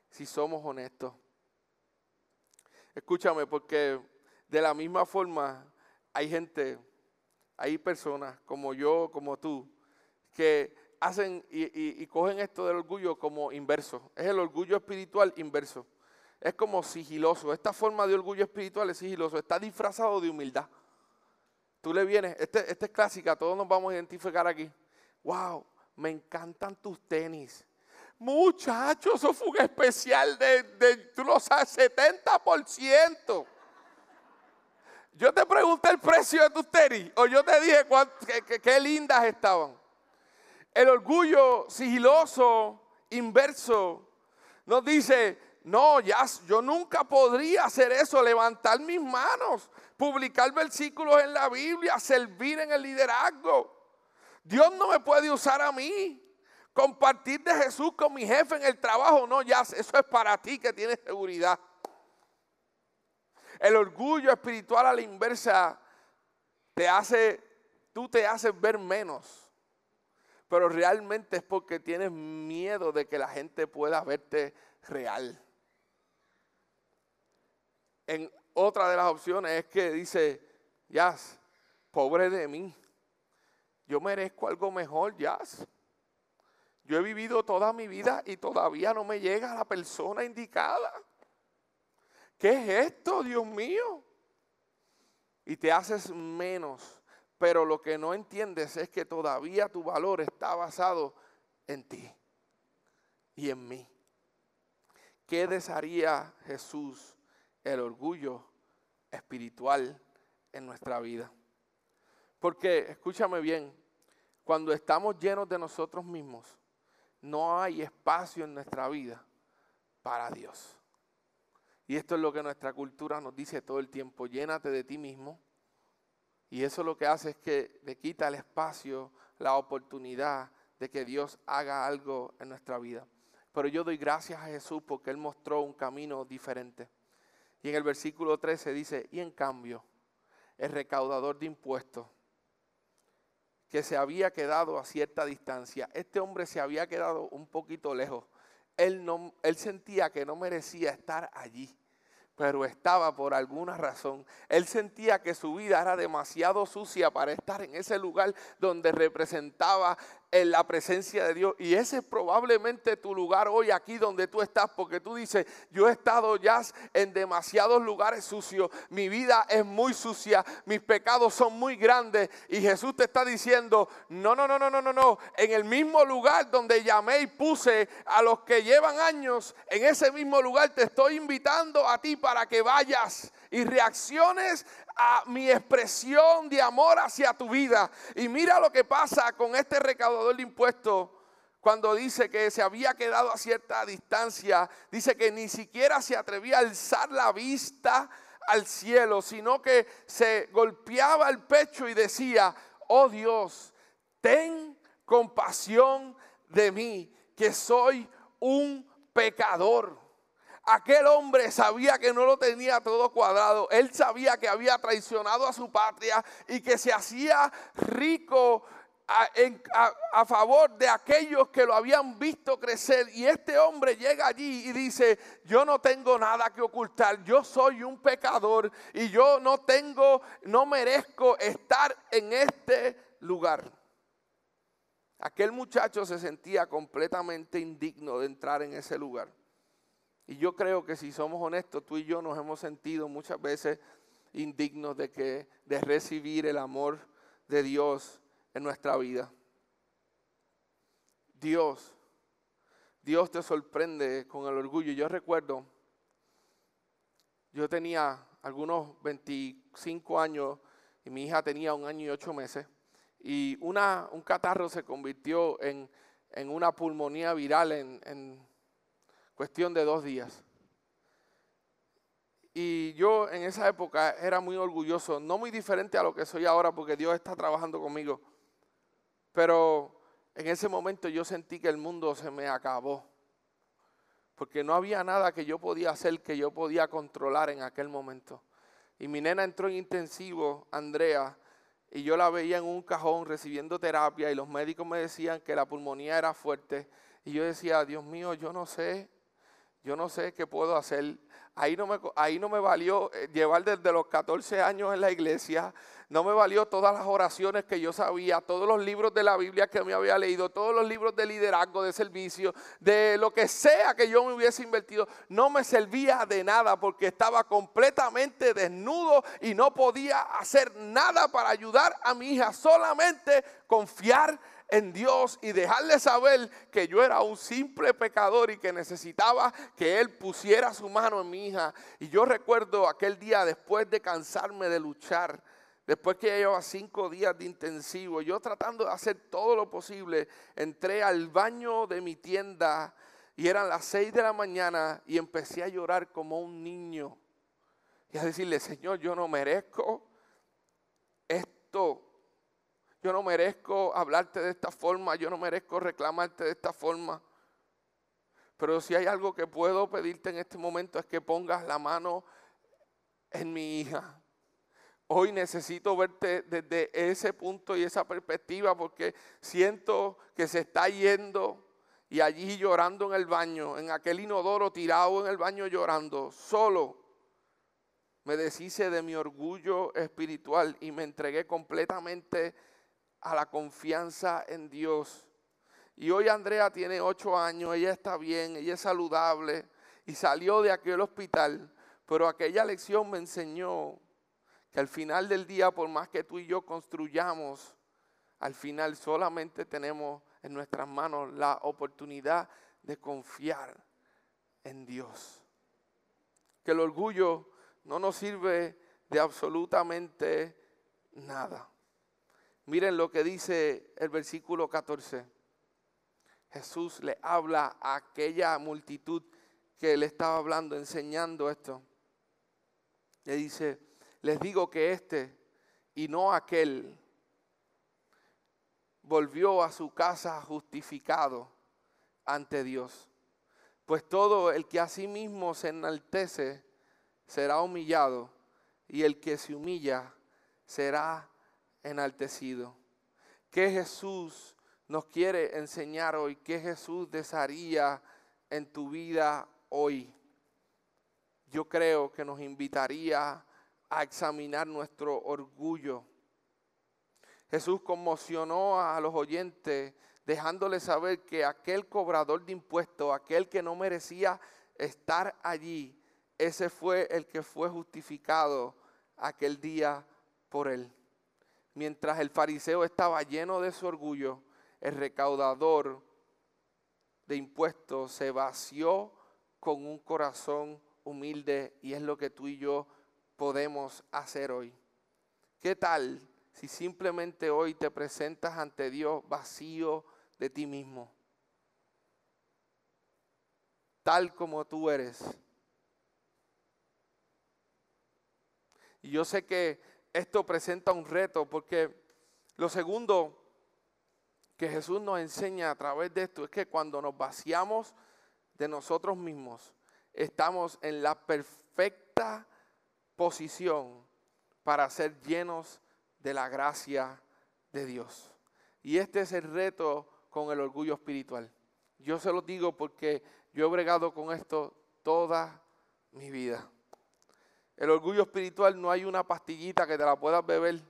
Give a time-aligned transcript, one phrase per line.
[0.09, 1.13] Si somos honestos.
[2.95, 4.01] Escúchame, porque
[4.49, 5.63] de la misma forma
[6.15, 6.79] hay gente,
[7.59, 9.71] hay personas como yo, como tú,
[10.33, 14.11] que hacen y, cogen esto del orgullo como inverso.
[14.15, 15.87] Es el orgullo espiritual inverso.
[16.41, 17.53] Es como sigiloso.
[17.53, 19.39] Esta forma de orgullo espiritual es sigiloso.
[19.39, 20.67] Está disfrazado de humildad.
[21.81, 24.69] Tú le vienes, este, esta es clásica, todos nos vamos a identificar aquí.
[25.23, 27.65] Wow, me encantan tus tenis.
[28.19, 33.47] Muchachos, eso fue un especial de, de tú lo sabes, 70%.
[35.13, 37.87] Yo te pregunté el precio de tus tenis o yo te dije
[38.61, 39.86] qué lindas estaban.
[40.77, 44.11] El orgullo sigiloso, inverso,
[44.67, 51.33] nos dice, no, ya, yo nunca podría hacer eso, levantar mis manos, publicar versículos en
[51.33, 53.75] la Biblia, servir en el liderazgo.
[54.45, 56.23] Dios no me puede usar a mí.
[56.75, 60.59] Compartir de Jesús con mi jefe en el trabajo, no, ya, eso es para ti
[60.59, 61.59] que tienes seguridad.
[63.61, 65.81] El orgullo espiritual a la inversa
[66.75, 67.43] te hace,
[67.95, 69.46] tú te haces ver menos
[70.49, 74.55] pero realmente es porque tienes miedo de que la gente pueda verte
[74.89, 75.43] real.
[78.07, 80.41] En otra de las opciones es que dice,
[80.89, 81.39] Jazz,
[81.91, 82.75] pobre de mí,
[83.87, 85.67] yo merezco algo mejor, Jazz.
[86.85, 90.93] Yo he vivido toda mi vida y todavía no me llega la persona indicada.
[92.39, 94.05] ¿Qué es esto, Dios mío?
[95.45, 97.03] Y te haces menos
[97.39, 101.15] pero lo que no entiendes es que todavía tu valor está basado
[101.67, 102.11] en ti
[103.35, 103.89] y en mí.
[105.27, 107.17] ¿Qué desharía Jesús
[107.65, 108.45] el orgullo
[109.11, 110.01] espiritual
[110.53, 111.31] en nuestra vida?
[112.39, 113.75] Porque, escúchame bien,
[114.45, 116.57] cuando estamos llenos de nosotros mismos,
[117.21, 119.23] no hay espacio en nuestra vida
[120.03, 120.77] para Dios.
[121.89, 124.99] Y esto es lo que nuestra cultura nos dice todo el tiempo, llénate de ti
[124.99, 125.41] mismo
[126.51, 131.05] y eso lo que hace es que le quita el espacio, la oportunidad de que
[131.05, 133.07] Dios haga algo en nuestra vida.
[133.53, 136.89] Pero yo doy gracias a Jesús porque Él mostró un camino diferente.
[137.63, 139.83] Y en el versículo 13 dice, y en cambio,
[140.59, 142.07] el recaudador de impuestos,
[143.69, 148.25] que se había quedado a cierta distancia, este hombre se había quedado un poquito lejos.
[148.77, 151.77] Él, no, él sentía que no merecía estar allí
[152.37, 154.25] pero estaba por alguna razón.
[154.49, 159.97] Él sentía que su vida era demasiado sucia para estar en ese lugar donde representaba
[160.31, 161.55] en la presencia de Dios.
[161.59, 165.89] Y ese es probablemente tu lugar hoy aquí donde tú estás, porque tú dices, yo
[165.89, 166.61] he estado ya
[166.95, 172.31] en demasiados lugares sucios, mi vida es muy sucia, mis pecados son muy grandes.
[172.49, 176.05] Y Jesús te está diciendo, no, no, no, no, no, no, no, en el mismo
[176.05, 180.85] lugar donde llamé y puse a los que llevan años, en ese mismo lugar te
[180.85, 187.35] estoy invitando a ti para que vayas y reacciones a mi expresión de amor hacia
[187.35, 187.91] tu vida.
[188.15, 191.11] Y mira lo que pasa con este recaudador de impuestos
[191.61, 194.71] cuando dice que se había quedado a cierta distancia.
[194.91, 198.09] Dice que ni siquiera se atrevía a alzar la vista
[198.47, 202.55] al cielo, sino que se golpeaba el pecho y decía,
[202.89, 203.75] oh Dios,
[204.21, 206.17] ten compasión
[206.49, 210.06] de mí, que soy un pecador.
[210.67, 213.69] Aquel hombre sabía que no lo tenía todo cuadrado.
[213.71, 218.65] Él sabía que había traicionado a su patria y que se hacía rico
[219.07, 223.09] a, favor de aquellos que lo habían visto crecer.
[223.15, 227.85] Y este hombre llega allí y dice, yo no tengo nada que ocultar, yo soy
[227.85, 233.71] un pecador y yo no tengo, no merezco estar en este lugar.
[235.21, 239.29] Aquel muchacho se sentía completamente indigno de entrar en ese lugar.
[240.27, 243.79] Y yo creo que si somos honestos, tú y yo nos hemos sentido muchas veces
[244.33, 246.99] indignos de, que, de recibir el amor
[247.47, 248.21] de Dios
[248.53, 249.33] en nuestra vida.
[251.41, 251.95] Dios,
[253.03, 254.93] Dios te sorprende con el orgullo.
[254.93, 255.65] Yo recuerdo,
[257.53, 260.59] yo tenía algunos 25 años
[261.05, 262.67] y mi hija tenía un año y ocho meses.
[263.21, 265.89] Y una, un catarro se convirtió en,
[266.49, 268.47] una pulmonía viral en
[269.37, 270.43] cuestión de dos días.
[272.55, 276.47] Y yo en esa época era muy orgulloso, no muy diferente a lo que soy
[276.47, 278.19] ahora porque Dios está trabajando conmigo.
[279.33, 279.95] Pero
[280.35, 283.05] en ese momento yo sentí que el mundo se me acabó.
[284.35, 288.43] Porque no había nada que yo podía hacer, que yo podía controlar en aquel momento.
[288.99, 291.37] Y mi nena entró en intensivo, Andrea,
[291.91, 295.55] y yo la veía en un cajón recibiendo terapia y los médicos me decían que
[295.55, 296.89] la pulmonía era fuerte.
[297.23, 299.11] Y yo decía, Dios mío, yo no sé,
[299.87, 301.17] yo no sé qué puedo hacer.
[301.55, 305.13] Ahí no me, ahí no me valió eh, llevar desde los 14 años en la
[305.13, 305.73] iglesia,
[306.09, 309.69] no me valió todas las oraciones que yo sabía, todos los libros de la Biblia
[309.69, 313.95] que me había leído, todos los libros de liderazgo, de servicio, de lo que sea
[313.95, 319.55] que yo me hubiese invertido, no me servía de nada porque estaba completamente desnudo y
[319.55, 324.41] no podía hacer nada para ayudar a mi hija, solamente confiar en
[324.93, 330.11] Dios y dejarle saber que yo era un simple pecador y que necesitaba que Él
[330.11, 331.73] pusiera su mano en mi hija.
[332.01, 335.43] Y yo recuerdo aquel día después de cansarme de luchar,
[335.87, 341.03] después que llevaba cinco días de intensivo, yo tratando de hacer todo lo posible, entré
[341.03, 342.95] al baño de mi tienda
[343.37, 347.17] y eran las seis de la mañana y empecé a llorar como un niño.
[348.11, 350.09] Y a decirle, Señor, yo no merezco
[351.29, 352.06] esto.
[353.07, 357.23] Yo no merezco hablarte de esta forma, yo no merezco reclamarte de esta forma.
[358.57, 362.25] Pero si hay algo que puedo pedirte en este momento es que pongas la mano
[363.31, 364.21] en mi hija.
[365.07, 371.65] Hoy necesito verte desde ese punto y esa perspectiva porque siento que se está yendo
[372.09, 377.05] y allí llorando en el baño, en aquel inodoro tirado en el baño llorando, solo.
[378.25, 382.53] Me deshice de mi orgullo espiritual y me entregué completamente
[383.21, 385.27] a la confianza en Dios.
[385.97, 389.67] Y hoy Andrea tiene ocho años, ella está bien, ella es saludable
[390.05, 391.73] y salió de aquel hospital.
[392.07, 393.99] Pero aquella lección me enseñó
[394.71, 397.75] que al final del día, por más que tú y yo construyamos,
[398.41, 402.49] al final solamente tenemos en nuestras manos la oportunidad
[402.83, 403.83] de confiar
[404.63, 405.43] en Dios.
[406.63, 407.51] Que el orgullo
[407.85, 410.57] no nos sirve de absolutamente
[411.13, 411.69] nada.
[412.67, 415.25] Miren lo que dice el versículo 14.
[416.51, 419.23] Jesús le habla a aquella multitud
[419.79, 421.81] que le estaba hablando, enseñando esto.
[423.23, 423.79] Le dice,
[424.23, 425.37] les digo que este
[425.95, 426.99] y no aquel
[429.03, 431.49] volvió a su casa justificado
[432.25, 433.09] ante Dios.
[433.85, 436.65] Pues todo el que a sí mismo se enaltece
[437.29, 438.29] será humillado
[438.89, 440.13] y el que se humilla
[440.65, 441.31] será
[441.89, 442.77] enaltecido.
[443.51, 444.57] ¿Qué Jesús
[444.89, 446.37] nos quiere enseñar hoy?
[446.37, 448.03] ¿Qué Jesús desearía
[448.51, 450.13] en tu vida hoy?
[451.49, 453.45] Yo creo que nos invitaría
[453.89, 456.05] a examinar nuestro orgullo.
[457.51, 459.95] Jesús conmocionó a los oyentes
[460.27, 464.41] dejándoles saber que aquel cobrador de impuestos, aquel que no merecía
[464.75, 465.97] estar allí,
[466.37, 468.75] ese fue el que fue justificado
[469.17, 470.05] aquel día
[470.49, 470.93] por él.
[471.77, 474.41] Mientras el fariseo estaba lleno de su orgullo,
[474.81, 476.03] el recaudador
[477.27, 479.13] de impuestos se vació
[479.61, 482.87] con un corazón humilde y es lo que tú y yo
[483.37, 484.73] podemos hacer hoy.
[485.61, 490.03] ¿Qué tal si simplemente hoy te presentas ante Dios vacío
[490.39, 491.13] de ti mismo?
[494.03, 495.23] Tal como tú eres.
[499.03, 501.95] Y yo sé que esto presenta un reto porque
[502.57, 503.39] lo segundo
[504.57, 507.95] que Jesús nos enseña a través de esto es que cuando nos vaciamos
[508.55, 509.75] de nosotros mismos,
[510.15, 512.47] estamos en la perfecta
[513.15, 514.07] posición
[514.65, 515.83] para ser llenos
[516.21, 517.21] de la gracia
[517.73, 518.33] de Dios.
[518.83, 521.53] Y este es el reto con el orgullo espiritual.
[521.99, 525.63] Yo se lo digo porque yo he bregado con esto toda
[526.13, 526.71] mi vida.
[527.77, 530.81] El orgullo espiritual no hay una pastillita que te la puedas beber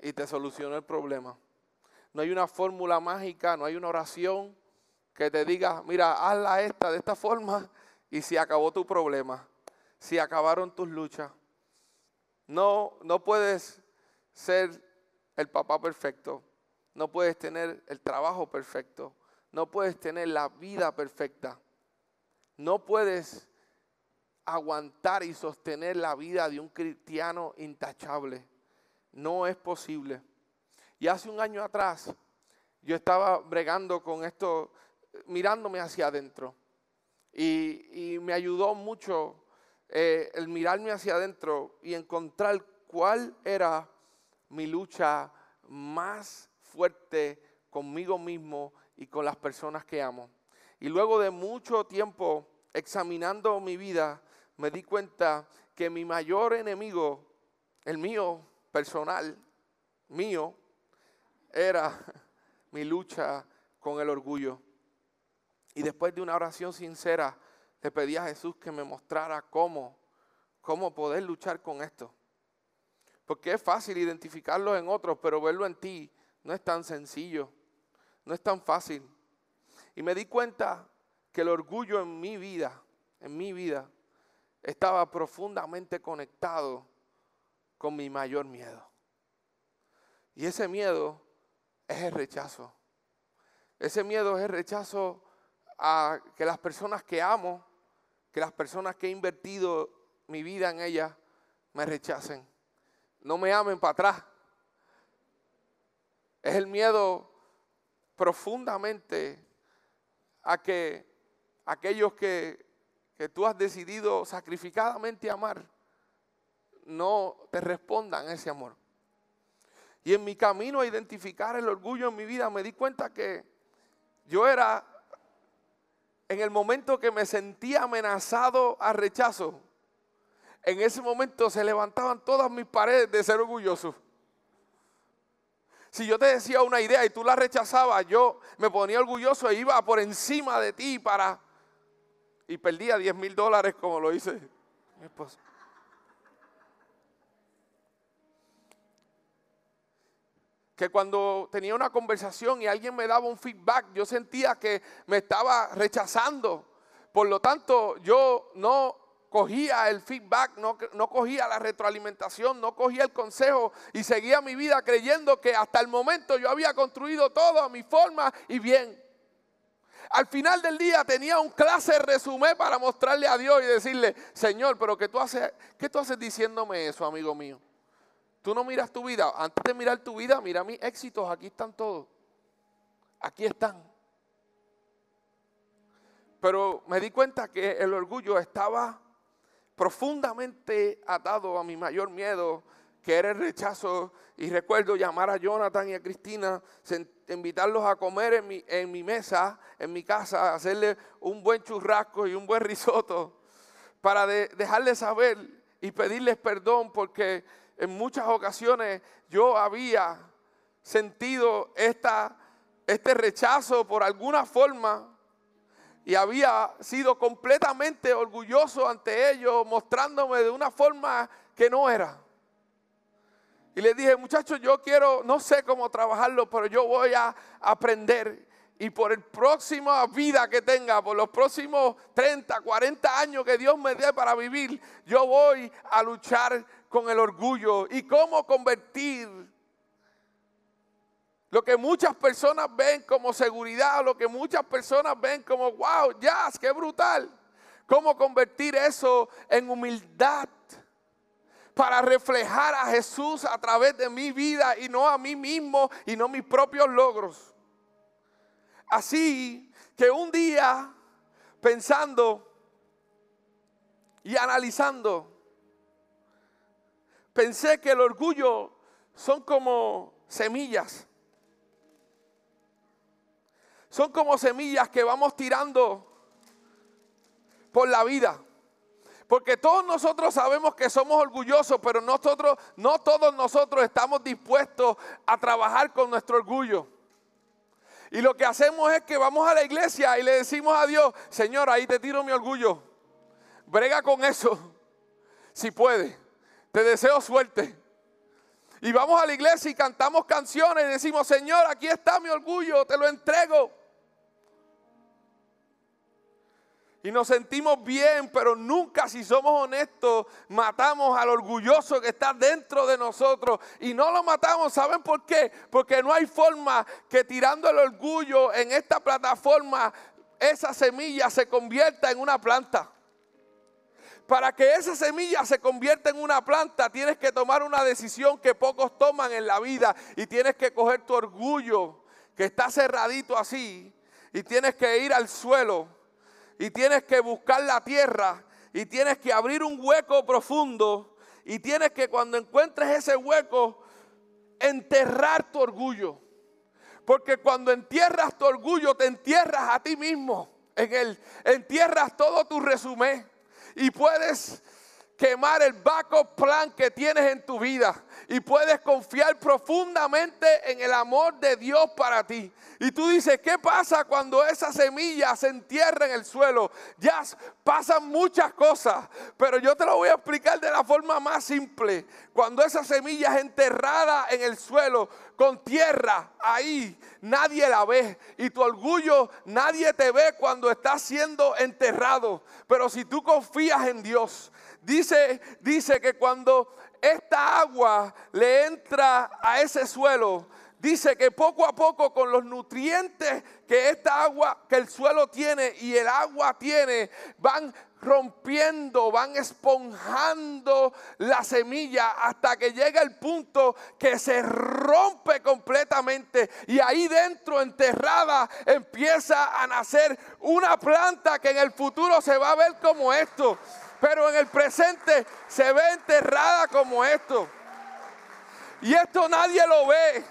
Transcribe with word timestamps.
y 0.00 0.12
te 0.12 0.26
solucione 0.26 0.76
el 0.76 0.82
problema. 0.82 1.36
No 2.12 2.20
hay 2.20 2.30
una 2.30 2.46
fórmula 2.46 3.00
mágica, 3.00 3.56
no 3.56 3.64
hay 3.64 3.76
una 3.76 3.88
oración 3.88 4.54
que 5.14 5.30
te 5.30 5.44
diga, 5.44 5.82
mira, 5.84 6.28
hazla 6.28 6.62
esta 6.62 6.90
de 6.90 6.98
esta 6.98 7.14
forma 7.14 7.70
y 8.10 8.20
se 8.20 8.38
acabó 8.38 8.72
tu 8.72 8.86
problema. 8.86 9.48
Se 9.98 10.20
acabaron 10.20 10.74
tus 10.74 10.88
luchas. 10.88 11.30
No, 12.46 12.98
no 13.02 13.24
puedes 13.24 13.80
ser 14.34 14.82
el 15.36 15.48
papá 15.48 15.80
perfecto. 15.80 16.42
No 16.94 17.08
puedes 17.08 17.38
tener 17.38 17.82
el 17.86 18.00
trabajo 18.00 18.50
perfecto. 18.50 19.14
No 19.50 19.70
puedes 19.70 19.98
tener 19.98 20.28
la 20.28 20.48
vida 20.48 20.94
perfecta. 20.94 21.58
No 22.56 22.84
puedes 22.84 23.48
aguantar 24.44 25.22
y 25.22 25.34
sostener 25.34 25.96
la 25.96 26.14
vida 26.14 26.48
de 26.48 26.60
un 26.60 26.68
cristiano 26.68 27.54
intachable. 27.58 28.44
No 29.12 29.46
es 29.46 29.56
posible. 29.56 30.20
Y 30.98 31.08
hace 31.08 31.28
un 31.28 31.40
año 31.40 31.62
atrás 31.62 32.14
yo 32.80 32.96
estaba 32.96 33.38
bregando 33.38 34.02
con 34.02 34.24
esto, 34.24 34.72
mirándome 35.26 35.80
hacia 35.80 36.08
adentro. 36.08 36.54
Y, 37.32 38.18
me 38.20 38.32
ayudó 38.32 38.74
mucho 38.74 39.36
eh, 39.88 40.30
el 40.34 40.48
mirarme 40.48 40.90
hacia 40.90 41.14
adentro 41.14 41.78
y 41.82 41.94
encontrar 41.94 42.62
cuál 42.86 43.34
era 43.44 43.88
mi 44.48 44.66
lucha 44.66 45.32
más 45.68 46.50
fuerte 46.60 47.42
conmigo 47.70 48.18
mismo 48.18 48.72
y 48.96 49.06
con 49.06 49.24
las 49.24 49.36
personas 49.36 49.84
que 49.84 50.02
amo. 50.02 50.28
Y 50.78 50.88
luego 50.88 51.18
de 51.18 51.30
mucho 51.30 51.84
tiempo 51.84 52.46
examinando 52.72 53.60
mi 53.60 53.76
vida, 53.76 54.20
me 54.56 54.70
di 54.70 54.82
cuenta 54.82 55.48
que 55.74 55.90
mi 55.90 56.04
mayor 56.04 56.54
enemigo, 56.54 57.24
el 57.84 57.98
mío 57.98 58.46
personal, 58.70 59.36
mío 60.08 60.54
era 61.52 61.98
mi 62.70 62.84
lucha 62.84 63.44
con 63.78 64.00
el 64.00 64.08
orgullo. 64.08 64.60
Y 65.74 65.82
después 65.82 66.14
de 66.14 66.20
una 66.20 66.36
oración 66.36 66.72
sincera, 66.72 67.36
le 67.80 67.90
pedí 67.90 68.16
a 68.16 68.24
Jesús 68.24 68.56
que 68.56 68.70
me 68.70 68.84
mostrara 68.84 69.42
cómo, 69.42 69.98
cómo 70.60 70.94
poder 70.94 71.22
luchar 71.22 71.60
con 71.62 71.82
esto. 71.82 72.12
Porque 73.26 73.52
es 73.52 73.62
fácil 73.62 73.98
identificarlo 73.98 74.76
en 74.76 74.88
otros, 74.88 75.18
pero 75.20 75.40
verlo 75.40 75.66
en 75.66 75.74
ti 75.74 76.10
no 76.44 76.52
es 76.52 76.62
tan 76.62 76.84
sencillo, 76.84 77.50
no 78.24 78.34
es 78.34 78.40
tan 78.40 78.60
fácil. 78.60 79.02
Y 79.94 80.02
me 80.02 80.14
di 80.14 80.26
cuenta 80.26 80.88
que 81.32 81.40
el 81.40 81.48
orgullo 81.48 82.00
en 82.00 82.20
mi 82.20 82.36
vida, 82.36 82.80
en 83.20 83.36
mi 83.36 83.52
vida, 83.52 83.90
estaba 84.62 85.10
profundamente 85.10 86.00
conectado 86.00 86.86
con 87.78 87.96
mi 87.96 88.08
mayor 88.08 88.44
miedo. 88.44 88.86
Y 90.34 90.46
ese 90.46 90.68
miedo 90.68 91.20
es 91.88 92.02
el 92.02 92.12
rechazo. 92.12 92.72
Ese 93.78 94.04
miedo 94.04 94.38
es 94.38 94.44
el 94.44 94.48
rechazo 94.48 95.22
a 95.78 96.20
que 96.36 96.44
las 96.44 96.58
personas 96.58 97.02
que 97.02 97.20
amo, 97.20 97.64
que 98.30 98.40
las 98.40 98.52
personas 98.52 98.94
que 98.96 99.08
he 99.08 99.10
invertido 99.10 99.90
mi 100.28 100.42
vida 100.42 100.70
en 100.70 100.80
ellas, 100.80 101.12
me 101.72 101.84
rechacen. 101.84 102.46
No 103.20 103.36
me 103.38 103.52
amen 103.52 103.78
para 103.78 103.90
atrás. 103.92 104.24
Es 106.42 106.54
el 106.54 106.66
miedo 106.66 107.30
profundamente 108.16 109.44
a 110.42 110.62
que 110.62 111.06
aquellos 111.64 112.14
que, 112.14 112.71
que 113.22 113.28
tú 113.28 113.46
has 113.46 113.56
decidido 113.56 114.24
sacrificadamente 114.24 115.30
amar 115.30 115.64
no 116.86 117.36
te 117.52 117.60
respondan 117.60 118.28
ese 118.28 118.50
amor. 118.50 118.74
Y 120.02 120.12
en 120.12 120.24
mi 120.24 120.34
camino 120.34 120.80
a 120.80 120.86
identificar 120.86 121.54
el 121.54 121.68
orgullo 121.68 122.08
en 122.08 122.16
mi 122.16 122.24
vida 122.24 122.50
me 122.50 122.64
di 122.64 122.72
cuenta 122.72 123.12
que 123.14 123.44
yo 124.24 124.48
era, 124.48 124.84
en 126.28 126.40
el 126.40 126.50
momento 126.50 126.98
que 126.98 127.12
me 127.12 127.24
sentía 127.24 127.84
amenazado 127.84 128.76
a 128.80 128.92
rechazo, 128.92 129.60
en 130.64 130.80
ese 130.80 131.00
momento 131.00 131.48
se 131.48 131.62
levantaban 131.62 132.24
todas 132.24 132.50
mis 132.50 132.66
paredes 132.66 133.08
de 133.08 133.22
ser 133.22 133.38
orgulloso. 133.38 133.94
Si 135.92 136.08
yo 136.08 136.18
te 136.18 136.26
decía 136.26 136.62
una 136.62 136.80
idea 136.80 137.04
y 137.04 137.10
tú 137.10 137.22
la 137.22 137.36
rechazabas, 137.36 138.04
yo 138.08 138.40
me 138.58 138.68
ponía 138.68 138.98
orgulloso 138.98 139.48
e 139.48 139.54
iba 139.54 139.80
por 139.84 140.00
encima 140.00 140.58
de 140.58 140.72
ti 140.72 140.98
para... 140.98 141.38
Y 142.52 142.58
perdía 142.58 142.98
10 142.98 143.14
mil 143.14 143.34
dólares 143.34 143.74
como 143.80 143.98
lo 143.98 144.12
hice 144.12 144.32
mi 144.98 145.06
esposa. 145.06 145.38
que 150.76 150.90
cuando 150.90 151.48
tenía 151.52 151.74
una 151.74 151.90
conversación 151.90 152.60
y 152.60 152.66
alguien 152.66 152.96
me 152.96 153.06
daba 153.06 153.26
un 153.26 153.38
feedback, 153.38 153.92
yo 153.94 154.04
sentía 154.04 154.56
que 154.56 154.82
me 155.06 155.18
estaba 155.18 155.68
rechazando. 155.68 156.64
Por 157.12 157.28
lo 157.28 157.40
tanto, 157.40 157.98
yo 157.98 158.50
no 158.56 158.96
cogía 159.30 159.88
el 159.88 160.00
feedback, 160.00 160.56
no, 160.58 160.76
no, 160.92 161.08
cogía 161.08 161.48
la 161.48 161.58
retroalimentación, 161.58 162.60
no 162.60 162.74
cogía 162.74 163.04
el 163.04 163.12
consejo 163.12 163.72
y 163.92 164.02
seguía 164.02 164.40
mi 164.40 164.56
vida 164.56 164.82
creyendo 164.82 165.40
que 165.40 165.54
hasta 165.54 165.80
el 165.80 165.88
momento 165.88 166.36
yo 166.36 166.50
había 166.50 166.74
construido 166.74 167.30
todo 167.30 167.62
a 167.62 167.68
mi 167.68 167.82
forma 167.82 168.32
y 168.48 168.58
bien. 168.58 169.01
Al 170.12 170.26
final 170.26 170.60
del 170.60 170.76
día 170.76 171.04
tenía 171.04 171.38
un 171.38 171.48
clase 171.50 171.98
resumen 171.98 172.56
para 172.56 172.78
mostrarle 172.78 173.26
a 173.26 173.38
Dios 173.38 173.62
y 173.62 173.66
decirle, 173.66 174.14
Señor, 174.34 174.78
pero 174.78 174.96
¿qué 174.96 175.08
tú 175.08 175.18
haces, 175.18 175.52
qué 175.78 175.88
tú 175.88 175.98
haces 175.98 176.18
diciéndome 176.18 176.86
eso, 176.86 177.06
amigo 177.06 177.34
mío? 177.34 177.58
Tú 178.42 178.54
no 178.54 178.62
miras 178.62 178.92
tu 178.92 179.04
vida. 179.04 179.32
Antes 179.34 179.62
de 179.64 179.72
mirar 179.72 179.98
tu 180.00 180.16
vida, 180.16 180.40
mira 180.40 180.64
mis 180.64 180.78
éxitos. 180.82 181.30
Aquí 181.30 181.46
están 181.46 181.72
todos. 181.72 182.06
Aquí 183.20 183.46
están. 183.46 183.82
Pero 186.40 186.82
me 186.88 187.00
di 187.00 187.10
cuenta 187.10 187.48
que 187.48 187.72
el 187.78 187.94
orgullo 187.94 188.38
estaba 188.38 189.00
profundamente 189.76 191.00
atado 191.06 191.58
a 191.58 191.64
mi 191.64 191.76
mayor 191.76 192.10
miedo, 192.10 192.64
que 193.02 193.14
era 193.14 193.32
el 193.32 193.38
rechazo. 193.38 194.12
Y 194.36 194.48
recuerdo 194.50 194.96
llamar 194.96 195.30
a 195.30 195.36
Jonathan 195.36 195.88
y 195.88 195.94
a 195.94 196.02
Cristina, 196.02 196.62
invitarlos 197.28 197.84
a 197.84 197.96
comer 197.96 198.44
en 198.66 198.90
mi, 198.90 199.02
mesa, 199.02 199.58
en 199.78 199.92
mi 199.92 200.02
casa, 200.02 200.54
hacerle 200.54 200.96
un 201.20 201.42
buen 201.42 201.62
churrasco 201.62 202.26
y 202.26 202.34
un 202.34 202.46
buen 202.46 202.62
risotto, 202.62 203.40
para 204.00 204.26
dejarles 204.26 204.98
saber 204.98 205.38
y 205.80 205.90
pedirles 205.90 206.36
perdón 206.36 206.92
porque 206.92 207.44
en 207.76 207.90
muchas 207.90 208.26
ocasiones 208.26 209.02
yo 209.28 209.56
había 209.56 210.18
sentido 210.80 211.72
esta, 211.76 212.36
este 212.86 213.14
rechazo 213.14 213.86
por 213.86 214.02
alguna 214.02 214.44
forma 214.44 215.08
y 216.04 216.14
había 216.14 216.72
sido 216.80 217.18
completamente 217.18 218.12
orgulloso 218.12 218.88
ante 218.88 219.30
ellos, 219.30 219.64
mostrándome 219.66 220.42
de 220.42 220.50
una 220.50 220.70
forma 220.70 221.30
que 221.54 221.70
no 221.70 221.88
era. 221.88 222.18
Y 223.74 223.80
le 223.80 223.94
dije, 223.94 224.16
muchachos, 224.16 224.60
yo 224.60 224.80
quiero, 224.82 225.22
no 225.24 225.40
sé 225.40 225.62
cómo 225.62 225.90
trabajarlo, 225.90 226.48
pero 226.48 226.66
yo 226.66 226.86
voy 226.86 227.14
a 227.14 227.34
aprender. 227.60 228.46
Y 228.78 228.90
por 228.90 229.12
el 229.12 229.22
próximo 229.22 229.90
vida 230.08 230.48
que 230.48 230.60
tenga, 230.60 231.02
por 231.02 231.16
los 231.16 231.30
próximos 231.30 231.96
30, 232.14 232.60
40 232.60 233.18
años 233.18 233.44
que 233.44 233.56
Dios 233.56 233.78
me 233.78 233.94
dé 233.94 234.12
para 234.12 234.34
vivir, 234.34 234.80
yo 235.06 235.26
voy 235.26 235.70
a 235.90 236.02
luchar 236.02 236.64
con 236.88 237.08
el 237.08 237.18
orgullo 237.18 237.86
y 237.90 238.02
cómo 238.02 238.44
convertir 238.44 239.28
lo 241.52 241.62
que 241.62 241.76
muchas 241.76 242.14
personas 242.16 242.66
ven 242.74 243.02
como 243.02 243.32
seguridad, 243.32 244.04
lo 244.04 244.16
que 244.16 244.26
muchas 244.26 244.64
personas 244.64 245.18
ven 245.20 245.42
como, 245.42 245.70
wow, 245.72 246.18
jazz, 246.18 246.58
qué 246.58 246.72
brutal. 246.72 247.30
Cómo 247.86 248.16
convertir 248.16 248.74
eso 248.74 249.28
en 249.48 249.68
humildad 249.68 250.48
para 251.74 252.02
reflejar 252.02 252.74
a 252.74 252.86
Jesús 252.86 253.44
a 253.44 253.58
través 253.58 253.96
de 253.96 254.10
mi 254.10 254.30
vida 254.30 254.78
y 254.78 254.88
no 254.88 255.08
a 255.08 255.16
mí 255.16 255.34
mismo 255.34 255.90
y 256.04 256.16
no 256.16 256.28
mis 256.28 256.42
propios 256.42 256.88
logros. 256.88 257.54
Así 258.88 259.72
que 259.96 260.10
un 260.10 260.30
día, 260.30 260.92
pensando 261.60 262.52
y 264.22 264.36
analizando, 264.36 265.32
pensé 267.32 267.80
que 267.80 267.92
el 267.92 268.00
orgullo 268.00 268.72
son 269.14 269.42
como 269.42 270.12
semillas. 270.28 271.06
Son 273.88 274.10
como 274.12 274.36
semillas 274.38 274.88
que 274.88 275.02
vamos 275.02 275.36
tirando 275.36 276.06
por 277.72 277.88
la 277.88 278.04
vida. 278.04 278.38
Porque 279.32 279.56
todos 279.56 279.82
nosotros 279.86 280.34
sabemos 280.34 280.74
que 280.74 280.90
somos 280.90 281.18
orgullosos, 281.18 281.80
pero 281.82 282.02
nosotros, 282.02 282.58
no 282.76 282.98
todos 282.98 283.34
nosotros 283.34 283.82
estamos 283.82 284.22
dispuestos 284.22 284.98
a 285.24 285.38
trabajar 285.38 285.90
con 285.94 286.10
nuestro 286.10 286.36
orgullo. 286.36 286.86
Y 288.10 288.20
lo 288.20 288.36
que 288.36 288.44
hacemos 288.44 288.92
es 288.92 289.00
que 289.04 289.16
vamos 289.16 289.48
a 289.48 289.54
la 289.54 289.62
iglesia 289.62 290.18
y 290.18 290.22
le 290.22 290.32
decimos 290.32 290.76
a 290.76 290.86
Dios, 290.86 291.14
Señor, 291.30 291.70
ahí 291.70 291.86
te 291.86 291.98
tiro 291.98 292.22
mi 292.22 292.30
orgullo. 292.30 292.82
Brega 293.64 294.02
con 294.02 294.22
eso, 294.22 294.74
si 295.54 295.70
puede. 295.70 296.14
Te 296.70 296.84
deseo 296.84 297.18
suerte. 297.22 297.74
Y 298.82 298.92
vamos 298.92 299.18
a 299.18 299.24
la 299.24 299.32
iglesia 299.32 299.70
y 299.70 299.74
cantamos 299.74 300.26
canciones 300.26 300.84
y 300.84 300.88
decimos, 300.88 301.26
Señor, 301.26 301.64
aquí 301.70 301.86
está 301.86 302.20
mi 302.20 302.28
orgullo, 302.28 302.84
te 302.84 302.98
lo 302.98 303.08
entrego. 303.08 303.81
Y 307.04 307.10
nos 307.10 307.26
sentimos 307.26 307.82
bien, 307.82 308.30
pero 308.32 308.54
nunca, 308.54 309.08
si 309.08 309.24
somos 309.24 309.64
honestos, 309.64 310.26
matamos 310.48 311.18
al 311.18 311.30
orgulloso 311.30 312.00
que 312.00 312.08
está 312.08 312.32
dentro 312.32 312.86
de 312.86 312.96
nosotros. 312.96 313.58
Y 313.80 313.92
no 313.92 314.12
lo 314.12 314.22
matamos, 314.22 314.72
¿saben 314.72 315.02
por 315.02 315.26
qué? 315.26 315.50
Porque 315.68 316.00
no 316.00 316.12
hay 316.12 316.26
forma 316.26 316.86
que 317.08 317.24
tirando 317.24 317.68
el 317.68 317.78
orgullo 317.78 318.54
en 318.54 318.70
esta 318.70 319.00
plataforma, 319.00 319.92
esa 320.38 320.72
semilla 320.72 321.28
se 321.28 321.48
convierta 321.48 322.08
en 322.12 322.20
una 322.20 322.40
planta. 322.40 322.88
Para 324.28 324.54
que 324.54 324.74
esa 324.74 324.94
semilla 324.94 325.44
se 325.44 325.58
convierta 325.58 326.10
en 326.10 326.22
una 326.22 326.44
planta, 326.44 326.88
tienes 326.88 327.18
que 327.18 327.32
tomar 327.32 327.64
una 327.64 327.82
decisión 327.82 328.38
que 328.38 328.54
pocos 328.54 328.96
toman 328.96 329.32
en 329.32 329.48
la 329.48 329.58
vida 329.58 329.96
y 330.14 330.28
tienes 330.28 330.54
que 330.54 330.72
coger 330.72 331.04
tu 331.04 331.14
orgullo 331.14 332.04
que 332.36 332.44
está 332.44 332.70
cerradito 332.70 333.36
así 333.36 333.92
y 334.32 334.44
tienes 334.44 334.76
que 334.76 334.98
ir 334.98 335.12
al 335.12 335.28
suelo 335.28 336.01
y 336.62 336.70
tienes 336.70 337.02
que 337.02 337.18
buscar 337.18 337.60
la 337.64 337.82
tierra 337.82 338.44
y 338.72 338.86
tienes 338.86 339.18
que 339.18 339.32
abrir 339.32 339.64
un 339.64 339.80
hueco 339.80 340.24
profundo 340.24 341.16
y 341.44 341.58
tienes 341.58 341.90
que 341.90 342.08
cuando 342.08 342.38
encuentres 342.38 342.88
ese 342.98 343.16
hueco 343.16 343.82
enterrar 344.60 345.50
tu 345.50 345.58
orgullo. 345.58 346.20
Porque 347.04 347.38
cuando 347.38 347.72
entierras 347.72 348.38
tu 348.38 348.44
orgullo 348.44 348.94
te 348.94 349.06
entierras 349.06 349.70
a 349.70 349.82
ti 349.82 349.96
mismo 349.96 350.54
en 350.76 350.94
él, 350.94 351.20
entierras 351.42 352.16
todo 352.16 352.44
tu 352.44 352.60
resumen 352.60 353.28
y 353.74 353.90
puedes 353.90 354.62
quemar 355.16 355.62
el 355.62 355.72
backup 355.72 356.36
plan 356.36 356.70
que 356.76 356.92
tienes 356.92 357.24
en 357.32 357.44
tu 357.44 357.58
vida. 357.58 358.04
Y 358.32 358.40
puedes 358.40 358.80
confiar 358.80 359.38
profundamente 359.38 360.72
en 360.72 360.80
el 360.80 360.90
amor 360.94 361.38
de 361.38 361.54
Dios 361.54 361.90
para 361.94 362.26
ti. 362.26 362.50
Y 362.80 362.90
tú 362.90 363.06
dices, 363.08 363.38
¿qué 363.42 363.58
pasa 363.58 364.04
cuando 364.06 364.42
esa 364.46 364.72
semilla 364.72 365.36
se 365.36 365.48
entierra 365.48 366.06
en 366.06 366.12
el 366.12 366.24
suelo? 366.24 366.70
Ya 366.96 367.22
pasan 367.62 368.08
muchas 368.08 368.54
cosas, 368.54 369.06
pero 369.36 369.58
yo 369.58 369.76
te 369.76 369.84
lo 369.84 369.96
voy 369.96 370.08
a 370.08 370.14
explicar 370.14 370.58
de 370.58 370.70
la 370.70 370.82
forma 370.82 371.20
más 371.20 371.44
simple. 371.44 372.06
Cuando 372.32 372.64
esa 372.64 372.82
semilla 372.82 373.34
es 373.34 373.42
enterrada 373.42 374.26
en 374.30 374.40
el 374.40 374.56
suelo 374.56 375.10
con 375.36 375.62
tierra, 375.62 376.32
ahí 376.40 376.98
nadie 377.20 377.68
la 377.68 377.84
ve. 377.84 378.18
Y 378.38 378.48
tu 378.48 378.62
orgullo, 378.62 379.28
nadie 379.44 379.92
te 379.92 380.10
ve 380.10 380.34
cuando 380.38 380.70
estás 380.70 381.02
siendo 381.02 381.54
enterrado. 381.58 382.42
Pero 382.66 382.88
si 382.88 383.04
tú 383.04 383.22
confías 383.22 383.88
en 383.88 384.02
Dios, 384.02 384.50
dice, 384.80 385.38
dice 385.60 386.00
que 386.00 386.14
cuando 386.14 386.74
esta 387.02 387.60
agua 387.60 388.14
le 388.30 388.66
entra 388.66 389.30
a 389.42 389.60
ese 389.60 389.86
suelo, 389.86 390.48
dice 390.78 391.16
que 391.16 391.32
poco 391.32 391.66
a 391.66 391.74
poco 391.74 392.14
con 392.14 392.30
los 392.30 392.44
nutrientes 392.44 393.42
que 393.66 393.90
esta 393.90 394.22
agua, 394.22 394.64
que 394.68 394.76
el 394.76 394.88
suelo 394.88 395.26
tiene 395.26 395.74
y 395.80 395.96
el 395.96 396.06
agua 396.06 396.56
tiene, 396.58 397.10
van 397.38 397.74
rompiendo, 398.02 399.12
van 399.12 399.36
esponjando 399.36 400.92
la 401.18 401.44
semilla 401.44 402.10
hasta 402.10 402.56
que 402.56 402.72
llega 402.72 403.00
el 403.00 403.16
punto 403.16 403.76
que 403.96 404.18
se 404.18 404.42
rompe 404.42 405.40
completamente. 405.40 406.50
Y 406.66 406.80
ahí 406.80 407.06
dentro 407.06 407.62
enterrada 407.62 408.50
empieza 408.66 409.62
a 409.62 409.66
nacer 409.68 410.18
una 410.40 410.76
planta 410.76 411.38
que 411.38 411.50
en 411.50 411.58
el 411.58 411.70
futuro 411.70 412.20
se 412.20 412.36
va 412.36 412.50
a 412.50 412.56
ver 412.56 412.74
como 412.82 413.12
esto, 413.12 413.56
pero 414.02 414.28
en 414.28 414.34
el 414.34 414.48
presente 414.48 415.24
se 415.46 415.72
ve 415.72 415.90
enterrada 415.92 416.66
como 416.66 417.04
esto. 417.04 417.48
Y 418.80 418.92
esto 418.92 419.28
nadie 419.28 419.64
lo 419.64 419.86
ve. 419.86 420.24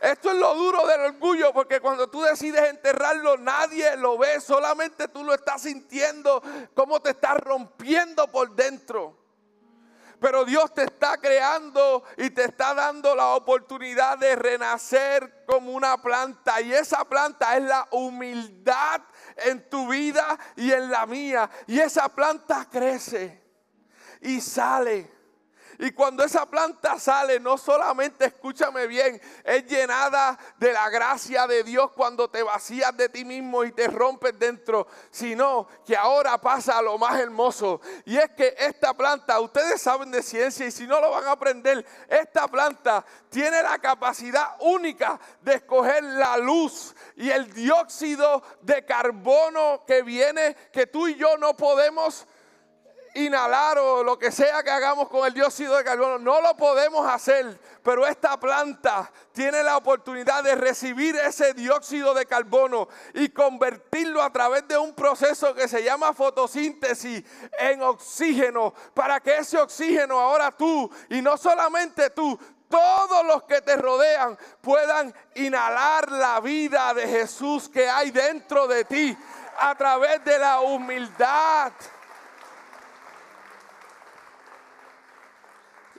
Esto 0.00 0.30
es 0.30 0.36
lo 0.36 0.56
duro 0.56 0.84
del 0.84 1.00
orgullo, 1.00 1.52
porque 1.52 1.78
cuando 1.78 2.10
tú 2.10 2.22
decides 2.22 2.68
enterrarlo, 2.68 3.36
nadie 3.36 3.96
lo 3.96 4.18
ve, 4.18 4.40
solamente 4.40 5.06
tú 5.06 5.22
lo 5.22 5.32
estás 5.32 5.62
sintiendo, 5.62 6.42
cómo 6.74 7.00
te 7.00 7.10
estás 7.10 7.36
rompiendo 7.38 8.26
por 8.26 8.50
dentro. 8.56 9.16
Pero 10.20 10.44
Dios 10.44 10.74
te 10.74 10.82
está 10.82 11.18
creando 11.18 12.02
y 12.16 12.30
te 12.30 12.44
está 12.44 12.74
dando 12.74 13.14
la 13.14 13.28
oportunidad 13.28 14.18
de 14.18 14.34
renacer 14.34 15.44
como 15.46 15.70
una 15.70 16.02
planta. 16.02 16.60
Y 16.60 16.72
esa 16.72 17.04
planta 17.04 17.56
es 17.56 17.62
la 17.62 17.86
humildad 17.92 19.02
en 19.36 19.68
tu 19.68 19.88
vida 19.88 20.38
y 20.56 20.72
en 20.72 20.90
la 20.90 21.06
mía. 21.06 21.50
Y 21.66 21.78
esa 21.78 22.08
planta 22.08 22.68
crece 22.70 23.42
y 24.22 24.40
sale 24.40 25.19
y 25.80 25.92
cuando 25.92 26.22
esa 26.22 26.44
planta 26.44 26.98
sale, 26.98 27.40
no 27.40 27.56
solamente, 27.56 28.26
escúchame 28.26 28.86
bien, 28.86 29.18
es 29.42 29.64
llenada 29.64 30.38
de 30.58 30.74
la 30.74 30.90
gracia 30.90 31.46
de 31.46 31.64
Dios 31.64 31.92
cuando 31.92 32.28
te 32.28 32.42
vacías 32.42 32.94
de 32.98 33.08
ti 33.08 33.24
mismo 33.24 33.64
y 33.64 33.72
te 33.72 33.88
rompes 33.88 34.38
dentro, 34.38 34.86
sino 35.10 35.66
que 35.86 35.96
ahora 35.96 36.38
pasa 36.38 36.82
lo 36.82 36.98
más 36.98 37.18
hermoso. 37.18 37.80
Y 38.04 38.18
es 38.18 38.28
que 38.32 38.54
esta 38.58 38.92
planta, 38.92 39.40
ustedes 39.40 39.80
saben 39.80 40.10
de 40.10 40.22
ciencia 40.22 40.66
y 40.66 40.70
si 40.70 40.86
no 40.86 41.00
lo 41.00 41.12
van 41.12 41.24
a 41.24 41.32
aprender, 41.32 41.86
esta 42.08 42.46
planta 42.46 43.02
tiene 43.30 43.62
la 43.62 43.78
capacidad 43.78 44.56
única 44.60 45.18
de 45.40 45.54
escoger 45.54 46.04
la 46.04 46.36
luz 46.36 46.94
y 47.16 47.30
el 47.30 47.50
dióxido 47.54 48.42
de 48.60 48.84
carbono 48.84 49.84
que 49.86 50.02
viene, 50.02 50.54
que 50.74 50.86
tú 50.86 51.08
y 51.08 51.14
yo 51.14 51.38
no 51.38 51.56
podemos 51.56 52.26
inhalar 53.14 53.78
o 53.78 54.02
lo 54.02 54.18
que 54.18 54.30
sea 54.30 54.62
que 54.62 54.70
hagamos 54.70 55.08
con 55.08 55.26
el 55.26 55.34
dióxido 55.34 55.76
de 55.76 55.84
carbono. 55.84 56.18
No 56.18 56.40
lo 56.40 56.56
podemos 56.56 57.06
hacer, 57.06 57.58
pero 57.82 58.06
esta 58.06 58.38
planta 58.38 59.10
tiene 59.32 59.62
la 59.62 59.76
oportunidad 59.76 60.42
de 60.44 60.54
recibir 60.54 61.16
ese 61.16 61.54
dióxido 61.54 62.14
de 62.14 62.26
carbono 62.26 62.88
y 63.14 63.28
convertirlo 63.30 64.22
a 64.22 64.32
través 64.32 64.66
de 64.68 64.78
un 64.78 64.94
proceso 64.94 65.54
que 65.54 65.68
se 65.68 65.82
llama 65.82 66.12
fotosíntesis 66.12 67.24
en 67.58 67.82
oxígeno, 67.82 68.74
para 68.94 69.20
que 69.20 69.38
ese 69.38 69.58
oxígeno 69.58 70.18
ahora 70.18 70.50
tú, 70.50 70.90
y 71.08 71.22
no 71.22 71.36
solamente 71.36 72.10
tú, 72.10 72.38
todos 72.68 73.26
los 73.26 73.42
que 73.42 73.60
te 73.62 73.76
rodean 73.76 74.38
puedan 74.60 75.12
inhalar 75.34 76.10
la 76.12 76.38
vida 76.40 76.94
de 76.94 77.06
Jesús 77.08 77.68
que 77.68 77.88
hay 77.90 78.12
dentro 78.12 78.68
de 78.68 78.84
ti 78.84 79.16
a 79.58 79.74
través 79.74 80.24
de 80.24 80.38
la 80.38 80.60
humildad. 80.60 81.72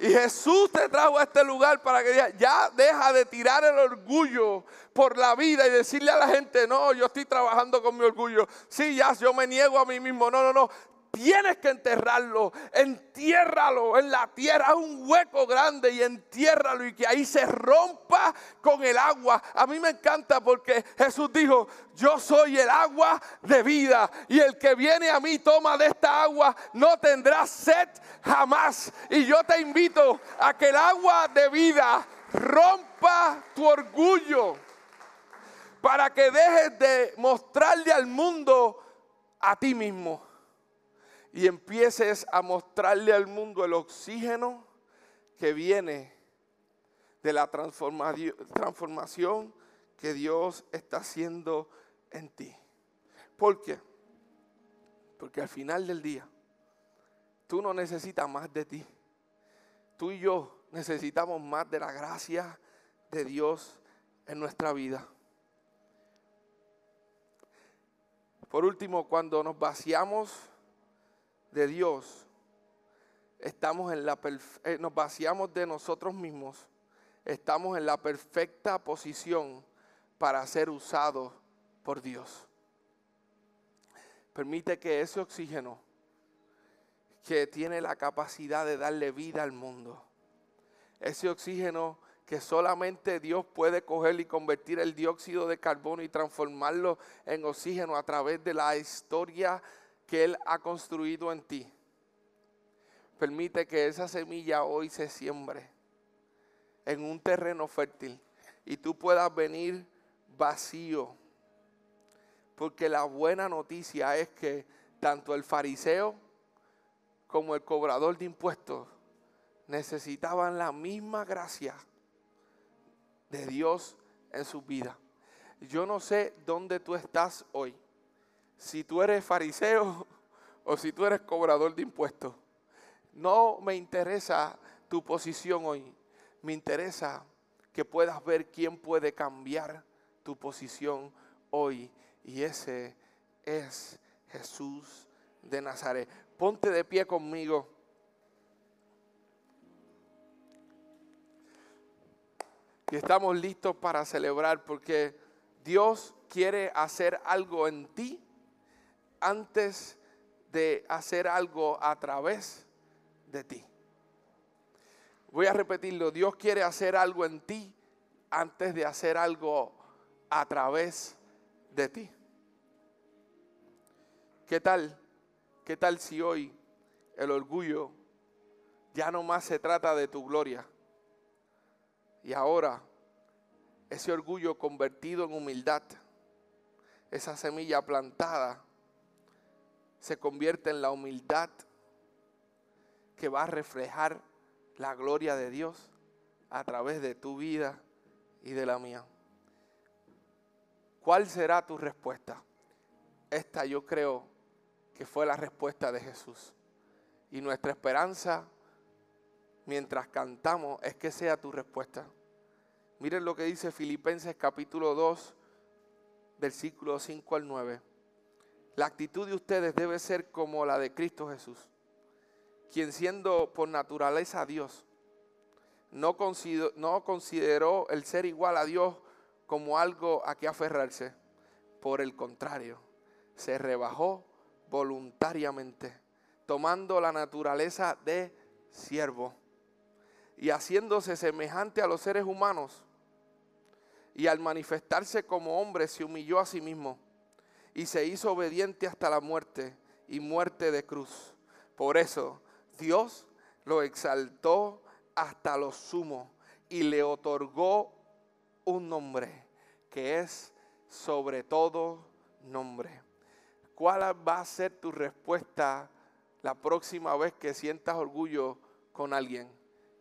Y 0.02 0.10
Jesús 0.10 0.72
te 0.72 0.90
trajo 0.90 1.20
a 1.20 1.24
este 1.24 1.44
lugar 1.44 1.80
para 1.84 2.04
que 2.04 2.10
diga, 2.10 2.30
ya 2.30 2.72
deja 2.72 3.14
de 3.14 3.24
tirar 3.24 3.64
el 3.64 3.78
orgullo 3.78 4.64
por 4.94 5.16
la 5.16 5.36
vida 5.36 5.68
y 5.68 5.70
decirle 5.70 6.10
a 6.10 6.18
la 6.18 6.28
gente, 6.28 6.68
no, 6.68 6.92
yo 6.94 7.06
estoy 7.06 7.24
trabajando 7.24 7.84
con 7.84 7.96
mi 7.96 8.04
orgullo. 8.04 8.48
Sí, 8.68 8.96
ya, 8.96 9.14
yo 9.14 9.32
me 9.32 9.46
niego 9.46 9.78
a 9.78 9.86
mí 9.86 10.00
mismo. 10.00 10.32
No, 10.32 10.42
no, 10.42 10.54
no. 10.54 10.72
Tienes 11.12 11.58
que 11.58 11.68
enterrarlo, 11.68 12.54
entiérralo 12.72 14.00
en 14.00 14.10
la 14.10 14.28
tierra, 14.28 14.76
un 14.76 15.10
hueco 15.10 15.46
grande 15.46 15.92
y 15.92 16.02
entiérralo 16.02 16.86
y 16.86 16.96
que 16.96 17.06
ahí 17.06 17.26
se 17.26 17.46
rompa 17.46 18.34
con 18.62 18.82
el 18.82 18.98
agua. 18.98 19.44
A 19.54 19.68
mí 19.68 19.78
me 19.78 19.90
encanta 19.90 20.40
porque 20.40 20.86
Jesús 20.98 21.30
dijo, 21.34 21.68
yo 21.96 22.18
soy 22.18 22.58
el 22.58 22.70
agua 22.70 23.22
de 23.42 23.62
vida 23.62 24.10
y 24.30 24.40
el 24.40 24.58
que 24.58 24.74
viene 24.74 25.10
a 25.10 25.20
mí 25.20 25.38
toma 25.40 25.78
de 25.78 25.88
esta 25.88 26.24
agua 26.24 26.56
no 26.72 26.98
tendrá 26.98 27.46
sed 27.46 27.90
jamás. 28.24 28.94
Y 29.10 29.26
yo 29.26 29.44
te 29.44 29.60
invito 29.60 30.22
a 30.40 30.58
que 30.58 30.70
el 30.70 30.78
agua 30.78 31.28
de 31.28 31.50
vida 31.50 32.08
rompa 32.32 33.44
tu 33.54 33.68
orgullo 33.68 34.56
para 35.82 36.10
que 36.14 36.32
dejes 36.32 36.80
de 36.80 37.14
mostrarle 37.18 37.92
al 37.92 38.08
mundo 38.08 38.82
a 39.42 39.58
ti 39.58 39.76
mismo 39.76 40.31
y 41.34 41.48
empieces 41.48 42.26
a 42.32 42.42
mostrarle 42.42 43.14
al 43.14 43.28
mundo 43.28 43.64
el 43.64 43.74
oxígeno 43.74 44.66
que 45.38 45.54
viene 45.54 46.14
de 47.24 47.34
la 47.34 47.50
transformación 47.50 49.54
que 49.98 50.14
Dios 50.14 50.66
está 50.72 50.98
haciendo 50.98 51.70
en 52.10 52.30
ti. 52.30 52.56
¿Por 53.38 53.62
qué? 53.62 53.80
Porque 55.18 55.42
al 55.42 55.48
final 55.48 55.88
del 55.88 56.02
día, 56.02 56.28
tú 57.48 57.62
no 57.62 57.74
necesitas 57.74 58.28
más 58.28 58.52
de 58.52 58.66
ti. 58.66 58.86
Tú 59.98 60.12
y 60.12 60.20
yo 60.20 60.64
necesitamos 60.72 61.40
más 61.40 61.70
de 61.70 61.80
la 61.80 61.92
gracia 61.92 62.60
de 63.12 63.24
Dios 63.24 63.80
en 64.26 64.40
nuestra 64.40 64.74
vida. 64.74 65.08
Por 68.50 68.66
último, 68.66 69.08
cuando 69.08 69.44
nos 69.44 69.58
vaciamos 69.58 70.51
de 71.52 71.68
Dios, 71.68 72.26
estamos 73.40 73.92
en 73.92 74.06
la 74.06 74.18
eh, 74.64 74.78
nos 74.80 74.94
vaciamos 74.94 75.54
de 75.54 75.68
nosotros 75.68 76.14
mismos, 76.14 76.68
estamos 77.26 77.78
en 77.78 77.86
la 77.86 77.98
perfecta 77.98 78.80
posición 78.80 79.64
para 80.18 80.46
ser 80.48 80.70
usados 80.70 81.34
por 81.84 82.02
Dios. 82.02 82.48
Permite 84.34 84.80
que 84.80 85.02
ese 85.02 85.20
oxígeno 85.20 85.78
que 87.26 87.48
tiene 87.48 87.82
la 87.82 87.96
capacidad 87.96 88.66
de 88.66 88.78
darle 88.78 89.12
vida 89.12 89.44
al 89.44 89.52
mundo, 89.52 90.04
ese 91.00 91.30
oxígeno 91.30 92.00
que 92.26 92.40
solamente 92.40 93.20
Dios 93.20 93.46
puede 93.46 93.84
coger 93.84 94.18
y 94.22 94.26
convertir 94.26 94.80
el 94.80 94.96
dióxido 94.96 95.48
de 95.48 95.60
carbono 95.60 96.02
y 96.02 96.08
transformarlo 96.08 96.98
en 97.26 97.44
oxígeno 97.44 97.98
a 97.98 98.04
través 98.04 98.42
de 98.42 98.54
la 98.54 98.78
historia 98.78 99.62
que 100.12 100.26
Él 100.26 100.38
ha 100.46 100.60
construido 100.60 101.32
en 101.32 101.42
ti. 101.42 101.74
Permite 103.18 103.66
que 103.66 103.88
esa 103.88 104.10
semilla 104.10 104.66
hoy 104.66 104.90
se 104.90 105.08
siembre 105.08 105.70
en 106.84 107.02
un 107.02 107.18
terreno 107.18 107.66
fértil 107.66 108.20
y 108.66 108.76
tú 108.76 108.94
puedas 108.94 109.34
venir 109.34 109.88
vacío. 110.38 111.16
Porque 112.58 112.90
la 112.90 113.06
buena 113.06 113.48
noticia 113.48 114.18
es 114.18 114.28
que 114.28 114.66
tanto 115.00 115.34
el 115.34 115.46
fariseo 115.46 116.14
como 117.26 117.56
el 117.56 117.64
cobrador 117.64 118.18
de 118.18 118.26
impuestos 118.26 118.90
necesitaban 119.66 120.58
la 120.58 120.74
misma 120.74 121.24
gracia 121.24 121.74
de 123.30 123.46
Dios 123.46 123.96
en 124.34 124.44
su 124.44 124.62
vida. 124.62 124.98
Yo 125.62 125.86
no 125.86 126.02
sé 126.02 126.34
dónde 126.46 126.82
tú 126.82 126.96
estás 126.96 127.46
hoy 127.54 127.74
si 128.62 128.84
tú 128.84 129.02
eres 129.02 129.26
fariseo 129.26 130.06
o 130.64 130.78
si 130.78 130.94
tú 130.94 131.04
eres 131.04 131.22
cobrador 131.22 131.74
de 131.74 131.82
impuestos. 131.82 132.36
No 133.12 133.60
me 133.60 133.76
interesa 133.76 134.58
tu 134.88 135.04
posición 135.04 135.66
hoy. 135.66 135.92
Me 136.44 136.54
interesa 136.54 137.26
que 137.74 137.84
puedas 137.84 138.24
ver 138.24 138.52
quién 138.52 138.78
puede 138.78 139.14
cambiar 139.14 139.84
tu 140.22 140.36
posición 140.38 141.12
hoy. 141.50 141.92
Y 142.24 142.44
ese 142.44 142.96
es 143.44 143.98
Jesús 144.30 145.08
de 145.42 145.60
Nazaret. 145.60 146.08
Ponte 146.38 146.70
de 146.70 146.86
pie 146.86 147.06
conmigo. 147.08 147.68
Y 152.92 152.96
estamos 152.96 153.36
listos 153.36 153.76
para 153.76 154.06
celebrar 154.06 154.64
porque 154.64 155.18
Dios 155.64 156.14
quiere 156.30 156.72
hacer 156.76 157.20
algo 157.26 157.68
en 157.68 157.88
ti 157.88 158.24
antes 159.22 159.98
de 160.52 160.86
hacer 160.90 161.28
algo 161.28 161.82
a 161.82 161.98
través 162.00 162.68
de 163.28 163.44
ti. 163.44 163.66
Voy 165.32 165.46
a 165.46 165.54
repetirlo, 165.54 166.12
Dios 166.12 166.36
quiere 166.36 166.62
hacer 166.62 166.96
algo 166.96 167.24
en 167.24 167.40
ti 167.40 167.74
antes 168.30 168.76
de 168.76 168.86
hacer 168.86 169.18
algo 169.18 169.74
a 170.30 170.46
través 170.46 171.16
de 171.70 171.88
ti. 171.88 172.12
¿Qué 174.46 174.60
tal? 174.60 175.00
¿Qué 175.64 175.78
tal 175.78 176.00
si 176.00 176.22
hoy 176.22 176.54
el 177.16 177.32
orgullo 177.32 177.92
ya 178.94 179.10
no 179.12 179.24
más 179.24 179.46
se 179.46 179.60
trata 179.60 179.96
de 179.96 180.10
tu 180.10 180.26
gloria? 180.26 180.66
Y 182.24 182.34
ahora 182.34 182.82
ese 183.90 184.12
orgullo 184.12 184.58
convertido 184.58 185.26
en 185.26 185.34
humildad, 185.34 185.84
esa 187.10 187.36
semilla 187.36 187.82
plantada, 187.82 188.64
se 190.02 190.18
convierte 190.18 190.72
en 190.72 190.82
la 190.82 190.92
humildad 190.92 191.50
que 193.16 193.30
va 193.30 193.44
a 193.44 193.48
reflejar 193.48 194.20
la 194.78 194.96
gloria 194.96 195.36
de 195.36 195.52
Dios 195.52 195.92
a 196.50 196.64
través 196.64 197.04
de 197.04 197.14
tu 197.14 197.38
vida 197.38 197.80
y 198.42 198.52
de 198.52 198.66
la 198.66 198.80
mía. 198.80 199.06
¿Cuál 201.02 201.28
será 201.28 201.66
tu 201.66 201.78
respuesta? 201.78 202.44
Esta 203.30 203.64
yo 203.66 203.86
creo 203.86 204.26
que 204.96 205.06
fue 205.06 205.28
la 205.28 205.38
respuesta 205.38 205.92
de 205.92 206.00
Jesús. 206.00 206.56
Y 207.30 207.40
nuestra 207.40 207.72
esperanza 207.72 208.48
mientras 209.68 210.08
cantamos 210.08 210.82
es 210.82 210.96
que 210.96 211.12
sea 211.12 211.38
tu 211.38 211.52
respuesta. 211.52 212.08
Miren 213.00 213.24
lo 213.24 213.36
que 213.36 213.44
dice 213.44 213.72
Filipenses 213.72 214.36
capítulo 214.36 214.96
2, 214.96 215.36
versículo 216.40 216.98
5 217.00 217.36
al 217.36 217.48
9. 217.48 217.91
La 218.76 218.86
actitud 218.86 219.28
de 219.28 219.36
ustedes 219.36 219.76
debe 219.76 220.00
ser 220.00 220.32
como 220.32 220.66
la 220.66 220.80
de 220.80 220.94
Cristo 220.94 221.28
Jesús, 221.28 221.58
quien 222.72 222.94
siendo 222.94 223.52
por 223.54 223.68
naturaleza 223.68 224.46
Dios, 224.46 224.86
no 225.92 226.16
consideró, 226.16 226.72
no 226.78 227.04
consideró 227.04 227.88
el 227.90 228.06
ser 228.06 228.26
igual 228.26 228.56
a 228.56 228.66
Dios 228.66 228.96
como 229.46 229.78
algo 229.78 230.26
a 230.26 230.36
que 230.36 230.48
aferrarse. 230.48 231.14
Por 231.82 232.00
el 232.00 232.16
contrario, 232.16 232.80
se 233.36 233.58
rebajó 233.58 234.24
voluntariamente, 234.70 235.94
tomando 236.46 237.02
la 237.02 237.12
naturaleza 237.12 237.98
de 238.06 238.34
siervo 238.70 239.34
y 240.38 240.50
haciéndose 240.50 241.18
semejante 241.18 241.82
a 241.82 241.88
los 241.88 242.00
seres 242.00 242.24
humanos 242.24 242.84
y 244.16 244.28
al 244.28 244.40
manifestarse 244.40 245.26
como 245.26 245.60
hombre 245.60 245.88
se 245.88 246.04
humilló 246.06 246.40
a 246.40 246.46
sí 246.46 246.62
mismo 246.62 246.98
y 247.74 247.86
se 247.86 248.06
hizo 248.06 248.32
obediente 248.32 248.88
hasta 248.88 249.10
la 249.10 249.22
muerte 249.22 249.76
y 250.08 250.20
muerte 250.20 250.72
de 250.72 250.86
cruz. 250.86 251.34
Por 251.76 251.98
eso 251.98 252.42
Dios 252.80 253.26
lo 253.66 253.82
exaltó 253.82 254.82
hasta 255.16 255.58
lo 255.58 255.72
sumo 255.72 256.32
y 256.70 256.84
le 256.84 257.04
otorgó 257.04 257.94
un 258.66 258.90
nombre 258.90 259.46
que 259.90 260.20
es 260.20 260.54
sobre 260.88 261.44
todo 261.44 262.06
nombre. 262.44 263.02
¿Cuál 263.76 264.28
va 264.28 264.42
a 264.42 264.46
ser 264.46 264.80
tu 264.80 264.92
respuesta 264.92 265.90
la 266.42 266.56
próxima 266.56 267.16
vez 267.16 267.34
que 267.34 267.54
sientas 267.54 267.96
orgullo 267.96 268.58
con 268.92 269.14
alguien? 269.14 269.50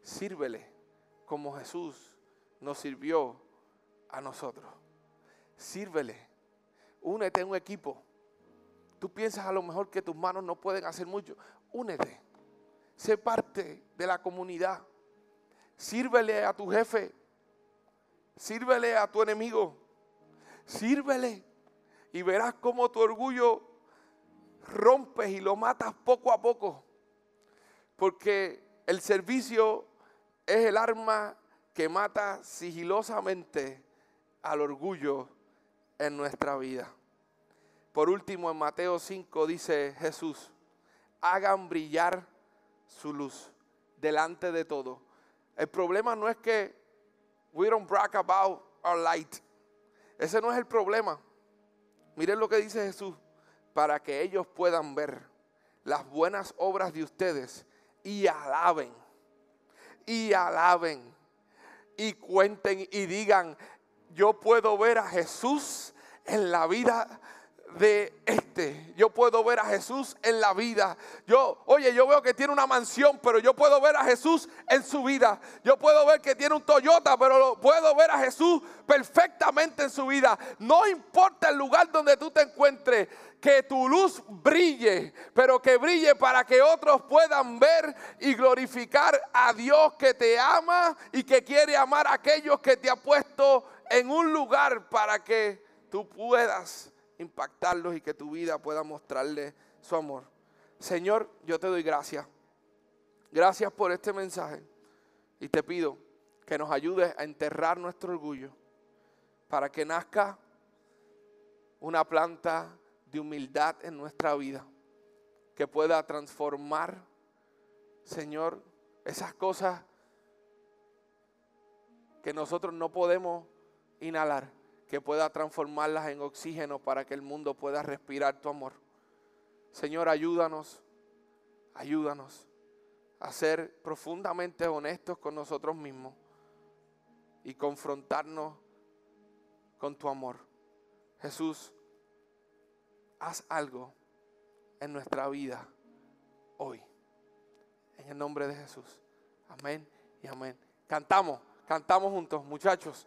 Sírvele 0.02 0.66
como 1.26 1.56
Jesús 1.56 2.18
nos 2.60 2.78
sirvió 2.78 3.40
a 4.08 4.20
nosotros. 4.20 4.66
Sírvele. 5.56 6.29
Únete 7.00 7.40
a 7.40 7.46
un 7.46 7.56
equipo. 7.56 8.02
Tú 8.98 9.10
piensas 9.12 9.46
a 9.46 9.52
lo 9.52 9.62
mejor 9.62 9.88
que 9.90 10.02
tus 10.02 10.14
manos 10.14 10.44
no 10.44 10.54
pueden 10.54 10.84
hacer 10.84 11.06
mucho. 11.06 11.36
Únete. 11.72 12.20
Sé 12.96 13.16
parte 13.16 13.82
de 13.96 14.06
la 14.06 14.20
comunidad. 14.20 14.82
Sírvele 15.76 16.44
a 16.44 16.52
tu 16.52 16.68
jefe. 16.68 17.14
Sírvele 18.36 18.96
a 18.96 19.10
tu 19.10 19.22
enemigo. 19.22 19.76
Sírvele. 20.66 21.44
Y 22.12 22.22
verás 22.22 22.54
cómo 22.54 22.90
tu 22.90 23.00
orgullo 23.00 23.62
rompes 24.68 25.30
y 25.30 25.40
lo 25.40 25.56
matas 25.56 25.94
poco 26.04 26.32
a 26.32 26.40
poco. 26.40 26.84
Porque 27.96 28.62
el 28.86 29.00
servicio 29.00 29.86
es 30.46 30.66
el 30.66 30.76
arma 30.76 31.36
que 31.72 31.88
mata 31.88 32.42
sigilosamente 32.42 33.82
al 34.42 34.60
orgullo 34.60 35.28
en 36.00 36.16
nuestra 36.16 36.56
vida. 36.56 36.90
Por 37.92 38.08
último, 38.08 38.50
en 38.50 38.56
Mateo 38.56 38.98
5 38.98 39.46
dice 39.46 39.94
Jesús, 39.98 40.50
hagan 41.20 41.68
brillar 41.68 42.26
su 42.86 43.12
luz 43.12 43.52
delante 43.98 44.50
de 44.50 44.64
todo. 44.64 45.02
El 45.56 45.68
problema 45.68 46.16
no 46.16 46.28
es 46.28 46.38
que 46.38 46.74
we 47.52 47.68
don't 47.68 47.86
brag 47.88 48.16
about 48.16 48.62
our 48.82 48.96
light. 48.96 49.36
Ese 50.18 50.40
no 50.40 50.50
es 50.50 50.56
el 50.56 50.66
problema. 50.66 51.20
Miren 52.16 52.38
lo 52.38 52.48
que 52.48 52.56
dice 52.56 52.86
Jesús, 52.86 53.14
para 53.74 54.02
que 54.02 54.22
ellos 54.22 54.46
puedan 54.46 54.94
ver 54.94 55.22
las 55.84 56.08
buenas 56.08 56.54
obras 56.56 56.94
de 56.94 57.02
ustedes 57.02 57.66
y 58.02 58.26
alaben, 58.26 58.92
y 60.06 60.32
alaben, 60.32 61.14
y 61.98 62.14
cuenten 62.14 62.88
y 62.90 63.04
digan, 63.04 63.56
yo 64.14 64.34
puedo 64.40 64.76
ver 64.78 64.98
a 64.98 65.08
Jesús 65.08 65.94
en 66.24 66.50
la 66.50 66.66
vida 66.66 67.20
de 67.76 68.12
este. 68.26 68.92
Yo 68.96 69.10
puedo 69.10 69.44
ver 69.44 69.60
a 69.60 69.64
Jesús 69.64 70.16
en 70.22 70.40
la 70.40 70.52
vida. 70.54 70.96
Yo, 71.26 71.62
oye, 71.66 71.94
yo 71.94 72.06
veo 72.06 72.22
que 72.22 72.34
tiene 72.34 72.52
una 72.52 72.66
mansión, 72.66 73.20
pero 73.22 73.38
yo 73.38 73.54
puedo 73.54 73.80
ver 73.80 73.96
a 73.96 74.04
Jesús 74.04 74.48
en 74.68 74.82
su 74.84 75.02
vida. 75.04 75.40
Yo 75.62 75.76
puedo 75.76 76.04
ver 76.06 76.20
que 76.20 76.34
tiene 76.34 76.54
un 76.54 76.62
Toyota, 76.62 77.16
pero 77.16 77.58
puedo 77.60 77.94
ver 77.94 78.10
a 78.10 78.18
Jesús 78.18 78.62
perfectamente 78.86 79.84
en 79.84 79.90
su 79.90 80.06
vida. 80.06 80.38
No 80.58 80.86
importa 80.86 81.50
el 81.50 81.56
lugar 81.56 81.90
donde 81.90 82.16
tú 82.16 82.30
te 82.30 82.42
encuentres, 82.42 83.08
que 83.40 83.62
tu 83.62 83.88
luz 83.88 84.22
brille, 84.28 85.14
pero 85.32 85.60
que 85.60 85.78
brille 85.78 86.14
para 86.14 86.44
que 86.44 86.60
otros 86.60 87.02
puedan 87.02 87.58
ver 87.58 87.94
y 88.20 88.34
glorificar 88.34 89.18
a 89.32 89.54
Dios 89.54 89.94
que 89.94 90.12
te 90.12 90.38
ama 90.38 90.94
y 91.10 91.24
que 91.24 91.42
quiere 91.42 91.74
amar 91.76 92.06
a 92.06 92.14
aquellos 92.14 92.60
que 92.60 92.76
te 92.76 92.90
ha 92.90 92.96
puesto 92.96 93.64
en 93.90 94.08
un 94.10 94.32
lugar 94.32 94.88
para 94.88 95.22
que 95.22 95.62
tú 95.90 96.08
puedas 96.08 96.92
impactarlos 97.18 97.96
y 97.96 98.00
que 98.00 98.14
tu 98.14 98.30
vida 98.30 98.56
pueda 98.56 98.82
mostrarle 98.82 99.54
su 99.80 99.96
amor. 99.96 100.24
Señor, 100.78 101.28
yo 101.44 101.58
te 101.58 101.66
doy 101.66 101.82
gracias. 101.82 102.26
Gracias 103.32 103.70
por 103.72 103.92
este 103.92 104.12
mensaje. 104.12 104.62
Y 105.40 105.48
te 105.48 105.62
pido 105.62 105.98
que 106.46 106.56
nos 106.56 106.70
ayudes 106.70 107.14
a 107.18 107.24
enterrar 107.24 107.78
nuestro 107.78 108.12
orgullo 108.12 108.50
para 109.48 109.70
que 109.70 109.84
nazca 109.84 110.38
una 111.80 112.04
planta 112.04 112.76
de 113.06 113.20
humildad 113.20 113.76
en 113.82 113.96
nuestra 113.96 114.34
vida 114.36 114.64
que 115.54 115.66
pueda 115.66 116.06
transformar, 116.06 117.04
Señor, 118.04 118.62
esas 119.04 119.34
cosas 119.34 119.82
que 122.22 122.32
nosotros 122.32 122.72
no 122.72 122.92
podemos 122.92 123.46
inhalar, 124.00 124.50
que 124.88 125.00
pueda 125.00 125.30
transformarlas 125.30 126.08
en 126.08 126.20
oxígeno 126.20 126.78
para 126.78 127.04
que 127.04 127.14
el 127.14 127.22
mundo 127.22 127.54
pueda 127.54 127.82
respirar 127.82 128.40
tu 128.40 128.48
amor. 128.48 128.72
Señor, 129.72 130.08
ayúdanos, 130.08 130.82
ayúdanos 131.74 132.48
a 133.20 133.30
ser 133.32 133.80
profundamente 133.82 134.66
honestos 134.66 135.18
con 135.18 135.34
nosotros 135.34 135.76
mismos 135.76 136.14
y 137.44 137.54
confrontarnos 137.54 138.54
con 139.78 139.96
tu 139.96 140.08
amor. 140.08 140.36
Jesús, 141.20 141.72
haz 143.18 143.44
algo 143.48 143.92
en 144.80 144.92
nuestra 144.92 145.28
vida 145.28 145.68
hoy. 146.56 146.82
En 147.98 148.08
el 148.08 148.18
nombre 148.18 148.48
de 148.48 148.54
Jesús. 148.54 148.98
Amén 149.48 149.86
y 150.22 150.26
amén. 150.26 150.58
Cantamos, 150.86 151.40
cantamos 151.66 152.10
juntos, 152.10 152.44
muchachos. 152.44 153.06